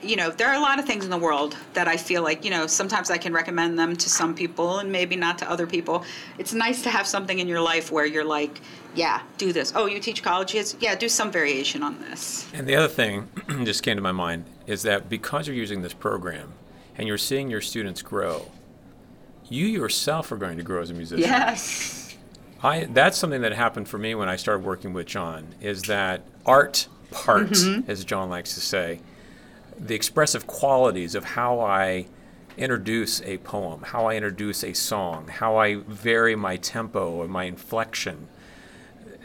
[0.01, 2.43] you know, there are a lot of things in the world that I feel like,
[2.43, 5.67] you know, sometimes I can recommend them to some people and maybe not to other
[5.67, 6.03] people.
[6.37, 8.61] It's nice to have something in your life where you're like,
[8.97, 9.71] yeah, do this.
[9.75, 10.75] Oh, you teach college kids?
[10.79, 12.47] Yeah, do some variation on this.
[12.53, 13.29] And the other thing
[13.63, 16.53] just came to my mind is that because you're using this program
[16.97, 18.51] and you're seeing your students grow,
[19.49, 21.29] you yourself are going to grow as a musician.
[21.29, 22.17] Yes.
[22.63, 26.23] I that's something that happened for me when I started working with John is that
[26.43, 27.89] art part, mm-hmm.
[27.89, 28.99] as John likes to say,
[29.77, 32.07] the expressive qualities of how I
[32.57, 37.43] introduce a poem, how I introduce a song, how I vary my tempo and my
[37.43, 38.27] inflection.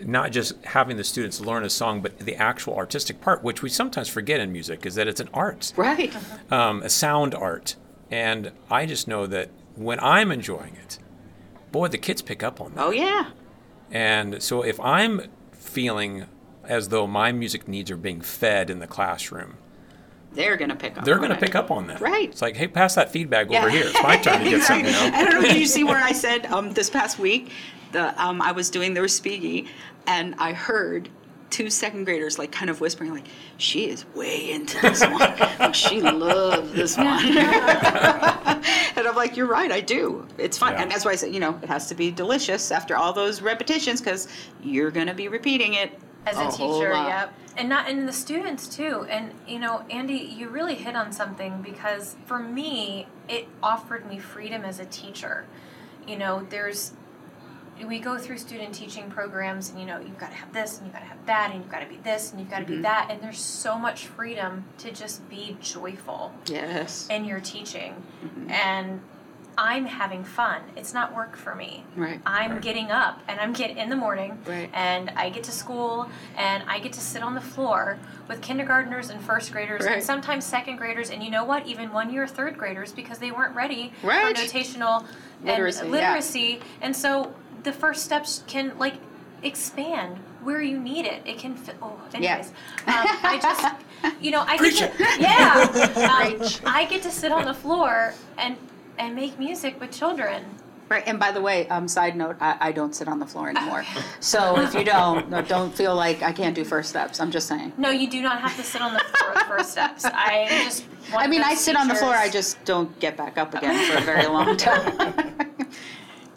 [0.05, 3.69] Not just having the students learn a song, but the actual artistic part, which we
[3.69, 6.15] sometimes forget in music, is that it's an art Right.
[6.53, 7.77] um, a sound art.
[8.11, 10.99] And I just know that when I'm enjoying it,
[11.71, 12.85] boy, the kids pick up on that.
[12.85, 13.31] Oh, yeah.
[13.91, 15.23] And so if I'm
[15.53, 16.27] feeling
[16.65, 19.57] as though my music needs are being fed in the classroom,
[20.33, 21.05] They're going to pick up.
[21.05, 22.01] they're on going to pick up on that.
[22.01, 22.29] Right.
[22.29, 23.61] It's like, hey, pass that feedback Yeah.
[23.61, 23.85] over here.
[23.87, 24.87] It's my turn to get something.
[24.87, 25.11] You know?
[25.15, 25.49] I don't know.
[25.49, 27.51] Did you see where I said um, this past week?
[27.93, 29.69] The um, I was doing the Respighi,
[30.07, 31.09] and I heard
[31.51, 33.27] two second graders like kind of whispering, like,
[33.59, 35.73] "She is way into this one.
[35.73, 37.07] She loves this one."
[37.39, 39.71] and I'm like, "You're right.
[39.71, 40.27] I do.
[40.39, 40.83] It's fun." Yeah.
[40.83, 43.43] And that's why I said, you know, it has to be delicious after all those
[43.43, 44.29] repetitions because
[44.63, 47.09] you're gonna be repeating it as a, whole teacher lot.
[47.09, 51.13] yep and not and the students too and you know andy you really hit on
[51.13, 55.45] something because for me it offered me freedom as a teacher
[56.07, 56.93] you know there's
[57.87, 60.87] we go through student teaching programs and you know you've got to have this and
[60.87, 62.63] you've got to have that and you've got to be this and you've got to
[62.65, 62.77] Mm-hmm.
[62.77, 67.09] be that and there's so much freedom to just be joyful Yes.
[67.11, 68.51] in your teaching Mm-hmm.
[68.51, 69.01] and
[69.59, 72.21] i'm having fun it's not work for me Right.
[72.25, 74.71] i'm getting up and i'm getting in the morning Right.
[74.73, 76.09] and i get to school
[76.39, 79.97] and i get to sit on the floor with kindergartners and first graders Right.
[79.97, 83.31] and sometimes second graders and you know what even one year third graders because they
[83.31, 84.35] weren't ready Right.
[84.39, 85.05] for notational
[85.45, 86.01] Literacy, and yeah.
[86.13, 88.95] literacy and so the first steps can like
[89.43, 92.49] expand where you need it it can fit oh anyways
[92.87, 97.33] um, i just you know i Preach get to, yeah um, i get to sit
[97.33, 98.57] on the floor and
[98.99, 100.45] and make music with children
[100.89, 103.49] Right, and by the way, um, side note, I, I don't sit on the floor
[103.49, 103.83] anymore.
[104.21, 107.19] so if you don't, no, don't feel like I can't do first steps.
[107.19, 107.73] I'm just saying.
[107.79, 110.85] no you do not have to sit on the floor with first steps i just
[111.11, 112.15] one I mean, I those sit on the floor.
[112.15, 115.32] I just don't get back up again for a very long time.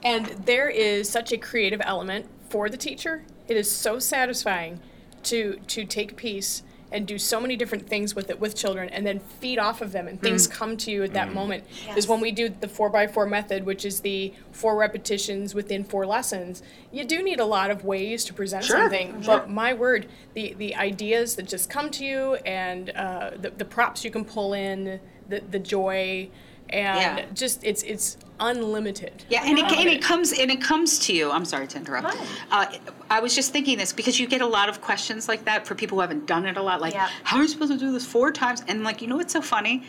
[0.06, 3.24] And there is such a creative element for the teacher.
[3.48, 4.80] It is so satisfying
[5.24, 8.88] to to take a piece and do so many different things with it with children
[8.90, 11.64] and then feed off of them and things come to you at that moment.
[11.98, 15.84] Is when we do the four by four method, which is the four repetitions within
[15.84, 19.24] four lessons, you do need a lot of ways to present Sure, something.
[19.26, 23.66] But my word, the the ideas that just come to you and uh, the, the
[23.66, 26.30] props you can pull in, the the joy
[26.70, 27.26] and Yeah.
[27.34, 29.24] just it's it's unlimited.
[29.30, 31.32] Yeah, and it, and it comes and it comes to you.
[31.32, 32.16] I'm sorry to interrupt.
[32.52, 32.66] Uh,
[33.10, 35.76] I was just thinking this because you get a lot of questions like that for
[35.76, 36.82] people who haven't done it a lot.
[36.82, 37.10] Like, Yeah.
[37.24, 38.64] how are you supposed to do this four times?
[38.68, 39.84] And like, you know what's so funny?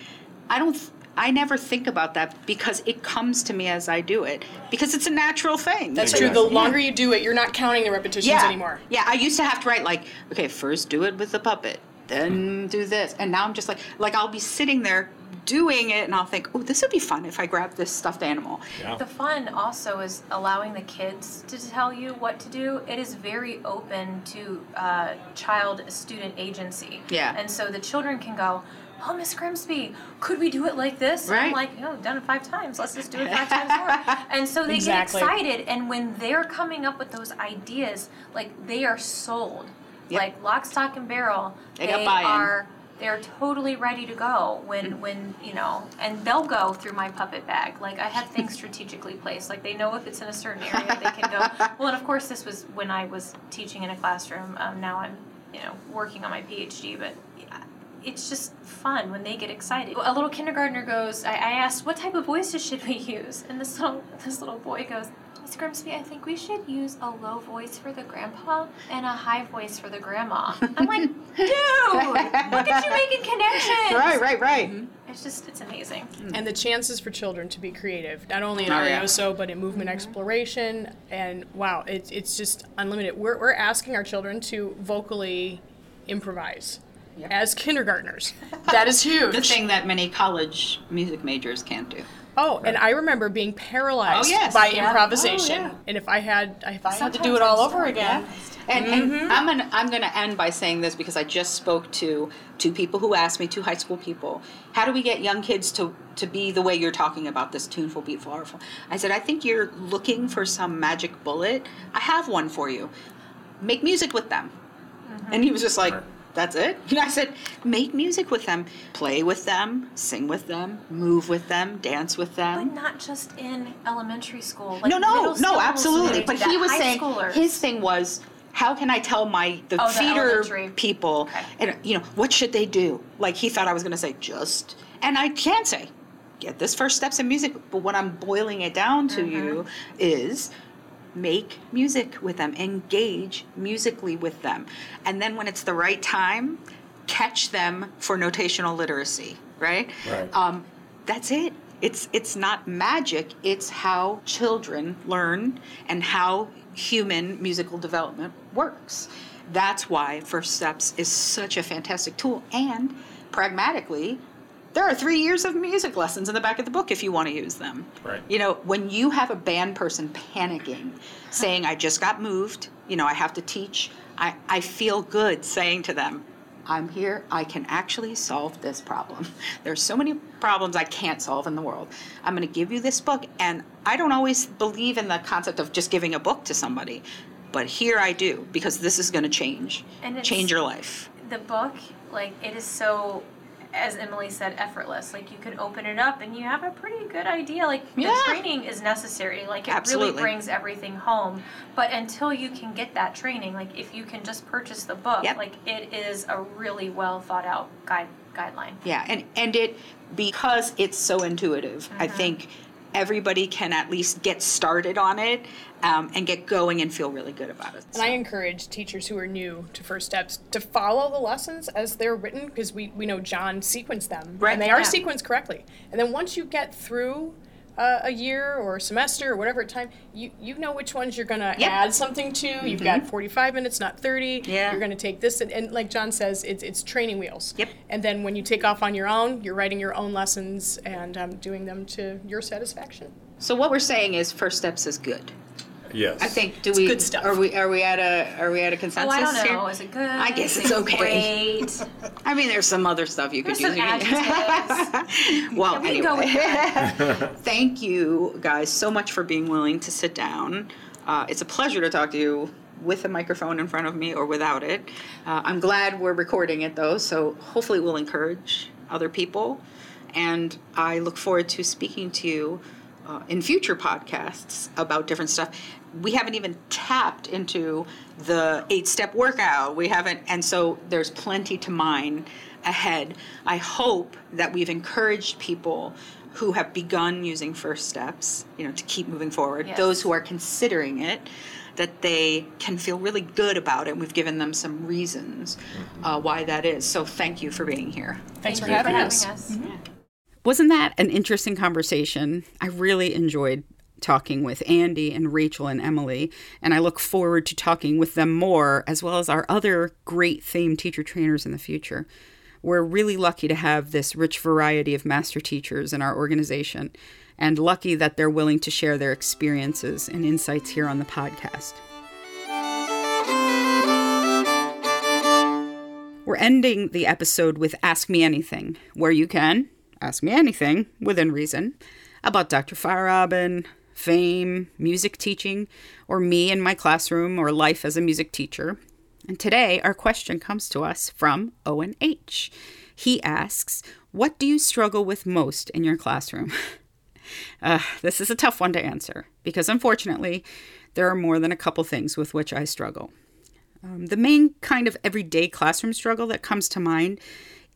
[0.49, 0.75] I don't.
[0.75, 4.45] th- I never think about that because it comes to me as I do it
[4.71, 5.95] because it's a natural thing.
[5.95, 6.43] That's It's- true.
[6.43, 8.45] The longer you do it, you're not counting the repetitions yeah.
[8.47, 8.81] anymore.
[8.91, 11.81] Yeah, I used to have to write like, okay, first do it with the puppet,
[12.09, 15.11] then do this, and now I'm just like, like I'll be sitting there
[15.45, 18.23] doing it, and I'll think, oh, this would be fun if I grab this stuffed
[18.25, 18.61] animal.
[18.81, 18.97] Yeah.
[18.97, 22.81] The fun also is allowing the kids to tell you what to do.
[22.89, 27.01] It is very open to uh, child student agency.
[27.11, 27.35] Yeah.
[27.39, 28.63] And so the children can go,
[29.07, 31.29] Oh, Miss Grimsby, could we do it like this?
[31.29, 31.55] And I'm Right.
[31.55, 32.79] like, no, done it five times.
[32.79, 34.17] Let's just do it five times more.
[34.31, 35.21] And so they Exactly.
[35.21, 35.69] get excited.
[35.69, 39.67] And when they're coming up with those ideas, like they are sold.
[40.09, 40.21] Yep.
[40.21, 41.57] Like lock, stock, and barrel.
[41.77, 46.73] They got are they're totally ready to go when when you know and they'll go
[46.73, 47.81] through my puppet bag.
[47.81, 49.51] Like i have things strategically placed.
[49.51, 51.67] Like they know if it's in a certain area they can go.
[51.79, 54.57] Well and of course this was when i was teaching in a classroom.
[54.59, 55.17] Um, now i'm
[55.53, 57.63] you know working on my phd but yeah,
[58.05, 59.97] it's just fun when they get excited.
[59.97, 63.45] A little kindergartner goes I, I asked what type of voices should we use?
[63.49, 65.09] And this little this little boy goes
[65.47, 69.11] Miss Grimsby, I think we should use a low voice for the grandpa and a
[69.11, 70.53] high voice for the grandma.
[70.61, 71.03] I'm like,
[71.37, 73.93] dude, look at you making connections.
[73.93, 74.69] Right, right, right.
[74.69, 74.87] Mm-hmm.
[75.09, 76.09] It's just, it's amazing.
[76.17, 76.33] Mm.
[76.35, 79.01] And the chances for children to be creative, not only in Oh, yeah.
[79.01, 79.95] arioso, but in movement mm-hmm.
[79.95, 80.93] exploration.
[81.13, 83.17] And wow, it's, it's just unlimited.
[83.17, 85.61] We're, we're asking our children to vocally
[86.09, 86.81] improvise
[87.19, 87.31] Yep.
[87.31, 88.35] as kindergartners.
[88.73, 89.35] That is huge.
[89.35, 92.03] The thing that many college music majors can't do.
[92.37, 94.53] Oh, and I remember being paralyzed Oh, yes.
[94.53, 94.89] by Yeah.
[94.89, 95.63] improvisation.
[95.63, 95.75] Oh, yeah.
[95.89, 98.27] And if I had if I had to do it all I'm over still again,
[98.69, 99.33] And, and mm-hmm.
[99.33, 103.01] I'm gonna I'm gonna end by saying this because I just spoke to two people
[103.01, 106.27] who asked me, two high school people, how do we get young kids to to
[106.27, 108.61] be the way you're talking about this tuneful, beatful, artful?
[108.91, 111.67] I said, I think you're looking for some magic bullet.
[111.95, 112.91] I have one for you.
[113.61, 114.51] Make music with them.
[115.11, 115.33] Mm-hmm.
[115.33, 115.95] And he was just like,
[116.37, 116.79] that's it?
[116.91, 117.35] And I said,
[117.65, 122.37] make music with them, play with them, sing with them, move with them, dance with
[122.37, 122.69] them.
[122.69, 124.79] But not just in elementary school.
[124.81, 126.23] Like no, no, no, absolutely.
[126.23, 127.33] But he was saying schoolers.
[127.33, 128.21] his thing was
[128.53, 131.45] how can I tell my the Oh, the feeder people Okay.
[131.61, 133.03] and you know what should they do?
[133.19, 135.89] Like he thought I was going to say just and I can't say
[136.41, 139.97] get this first steps in music, but what I'm boiling it down to you Mm-hmm.
[139.99, 140.51] is
[141.17, 144.67] make music with them, engage musically with them.
[145.05, 146.59] And then when it's the right time,
[147.07, 149.91] catch them for notational literacy, right?
[150.09, 150.35] Right.
[150.37, 150.65] Um,
[151.07, 151.53] that's it.
[151.81, 159.09] It's it's not magic, it's how children learn and how human musical development works.
[159.53, 162.95] That's why First Steps is such a fantastic tool and
[163.31, 164.19] pragmatically
[164.77, 167.11] there are three years of music lessons in the back of the book if you
[167.11, 167.87] want to use them.
[168.05, 168.21] Right.
[168.29, 170.91] You know, when you have a band person panicking,
[171.31, 175.47] saying, I just got moved, you know, I have to teach, I, I feel good
[175.47, 176.27] saying to them,
[176.67, 179.27] I'm here, I can actually solve this problem.
[179.65, 181.89] There's so many problems I can't solve in the world.
[182.23, 185.59] I'm going to give you this book, and I don't always believe in the concept
[185.59, 187.03] of just giving a book to somebody,
[187.51, 191.09] but here I do because this is going to change, And change your life.
[191.31, 191.75] the book,
[192.13, 193.23] like it is so,
[193.77, 195.13] as Emily said, effortless.
[195.13, 197.67] Like you could open it up and you have a pretty good idea.
[197.67, 198.09] Like Yeah.
[198.09, 199.47] the training is necessary.
[199.47, 200.11] Like it Absolutely.
[200.13, 201.43] really brings everything home.
[201.75, 205.25] But until you can get that training, like if you can just purchase the book,
[205.25, 205.37] Yep.
[205.37, 208.75] like it is a really well thought out guide guideline.
[208.85, 209.79] Yeah, and and it
[210.15, 212.17] because it's so intuitive, I mm-hmm.
[212.17, 212.49] think
[212.97, 215.45] everybody can at least get started on it
[215.83, 217.85] um, and get going and feel really good about it.
[217.93, 221.97] And I encourage teachers who are new to First Steps to follow the lessons as
[221.97, 224.37] they're written because we, we know John sequenced them.
[224.39, 224.87] Right, And they are yeah.
[224.87, 225.65] sequenced correctly.
[225.93, 227.35] And then once you get through
[227.79, 231.27] uh, a year or a semester or whatever time, you, you know which ones you're
[231.27, 231.71] going to Yep.
[231.71, 232.69] add something to.
[232.69, 234.43] You've got 45 minutes, not 30.
[234.47, 234.71] Yeah.
[234.71, 235.41] You're going to take this.
[235.41, 237.55] And, and like John says, it's, it's training wheels.
[237.57, 237.69] Yep.
[237.91, 241.17] And then when you take off on your own, you're writing your own lessons and
[241.19, 243.13] um, doing them to your satisfaction.
[243.39, 245.33] so what we're saying is first steps is good.
[245.93, 246.21] Yes.
[246.23, 247.25] I think do we good stuff.
[247.25, 249.61] are we are we at a are we at a Oh, consensus I don't know.
[249.63, 249.71] here?
[249.71, 250.09] Is it good?
[250.09, 250.97] I guess Is it's it okay.
[250.97, 251.85] Great.
[252.25, 254.13] I mean, there's some other stuff you could There's some use.
[254.13, 255.57] adjectives.
[255.57, 257.33] well, we can go with anyway.
[257.39, 260.71] thank you guys so much for being willing to sit down.
[261.07, 264.13] Uh, it's a pleasure to talk to you with a microphone in front of me
[264.13, 264.83] or without it.
[265.25, 269.61] Uh, I'm glad we're recording it though, so hopefully we'll encourage other people.
[270.15, 272.61] And I look forward to speaking to you
[273.07, 275.59] uh, in future podcasts about different stuff.
[276.03, 277.87] We haven't even tapped into
[278.19, 279.77] the eight step workout.
[279.77, 282.27] We haven't, and so there's plenty to mine
[282.65, 283.15] ahead.
[283.47, 285.95] I hope that we've encouraged people
[286.35, 289.67] who have begun using first steps, you know, to keep moving forward.
[289.69, 289.79] Yes.
[289.79, 291.21] Those who are considering it,
[291.77, 293.93] that they can feel really good about it.
[293.93, 295.57] And we've given them some reasons
[296.03, 296.85] uh, why that is.
[296.85, 298.21] So thank you for being here.
[298.43, 299.25] Thanks for Thank you having for us.
[299.25, 299.79] having us.
[300.47, 302.45] Wasn't that an interesting conversation?
[302.61, 303.65] I really enjoyed
[304.01, 306.31] talking with Andy and Rachel and Emily,
[306.63, 310.45] and I look forward to talking with them more, as well as our other great
[310.45, 312.07] FAME teacher trainers in the future.
[312.63, 316.93] We're really lucky to have this rich variety of master teachers in our organization,
[317.37, 321.75] and lucky that they're willing to share their experiences and insights here on the podcast.
[326.25, 329.71] We're ending the episode with Ask Me Anything, where you can
[330.01, 331.75] ask me anything within reason
[332.23, 332.75] about Dr.
[332.75, 335.69] Feierabend, FAME, music teaching,
[336.07, 338.79] or me in my classroom or life as a music teacher.
[339.29, 342.51] And today, our question comes to us from Owen H.
[342.95, 343.83] He asks,
[344.13, 346.53] What do you struggle with most in your classroom?
[347.61, 350.45] Uh, this is a tough one to answer because unfortunately,
[350.95, 353.11] there are more than a couple things with which I struggle.
[353.83, 357.21] Um, the main kind of everyday classroom struggle that comes to mind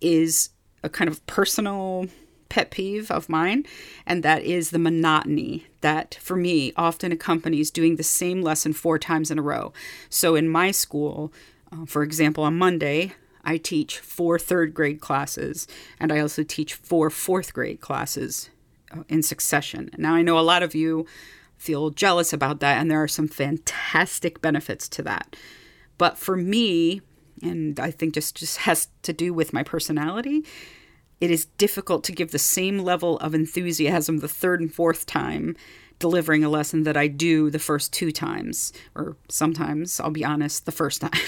[0.00, 0.50] is
[0.82, 2.06] a kind of personal
[2.48, 3.64] pet peeve of mine,
[4.04, 8.98] and that is the monotony that, for me, often accompanies doing the same lesson four
[8.98, 9.72] times in a row.
[10.10, 11.32] So, in my school,
[11.72, 15.66] uh, for example, on Monday, I teach four third grade classes,
[15.98, 18.50] and I also teach four fourth grade classes
[18.92, 19.90] uh, in succession.
[19.96, 21.06] Now, I know a lot of you
[21.56, 25.36] feel jealous about that, and there are some fantastic benefits to that.
[25.98, 27.02] But for me,
[27.42, 30.44] and I think just just has to do with my personality,
[31.20, 35.56] it is difficult to give the same level of enthusiasm the third and fourth time
[35.98, 40.66] delivering a lesson that I do the first two times, or sometimes, I'll be honest,
[40.66, 41.12] the first time.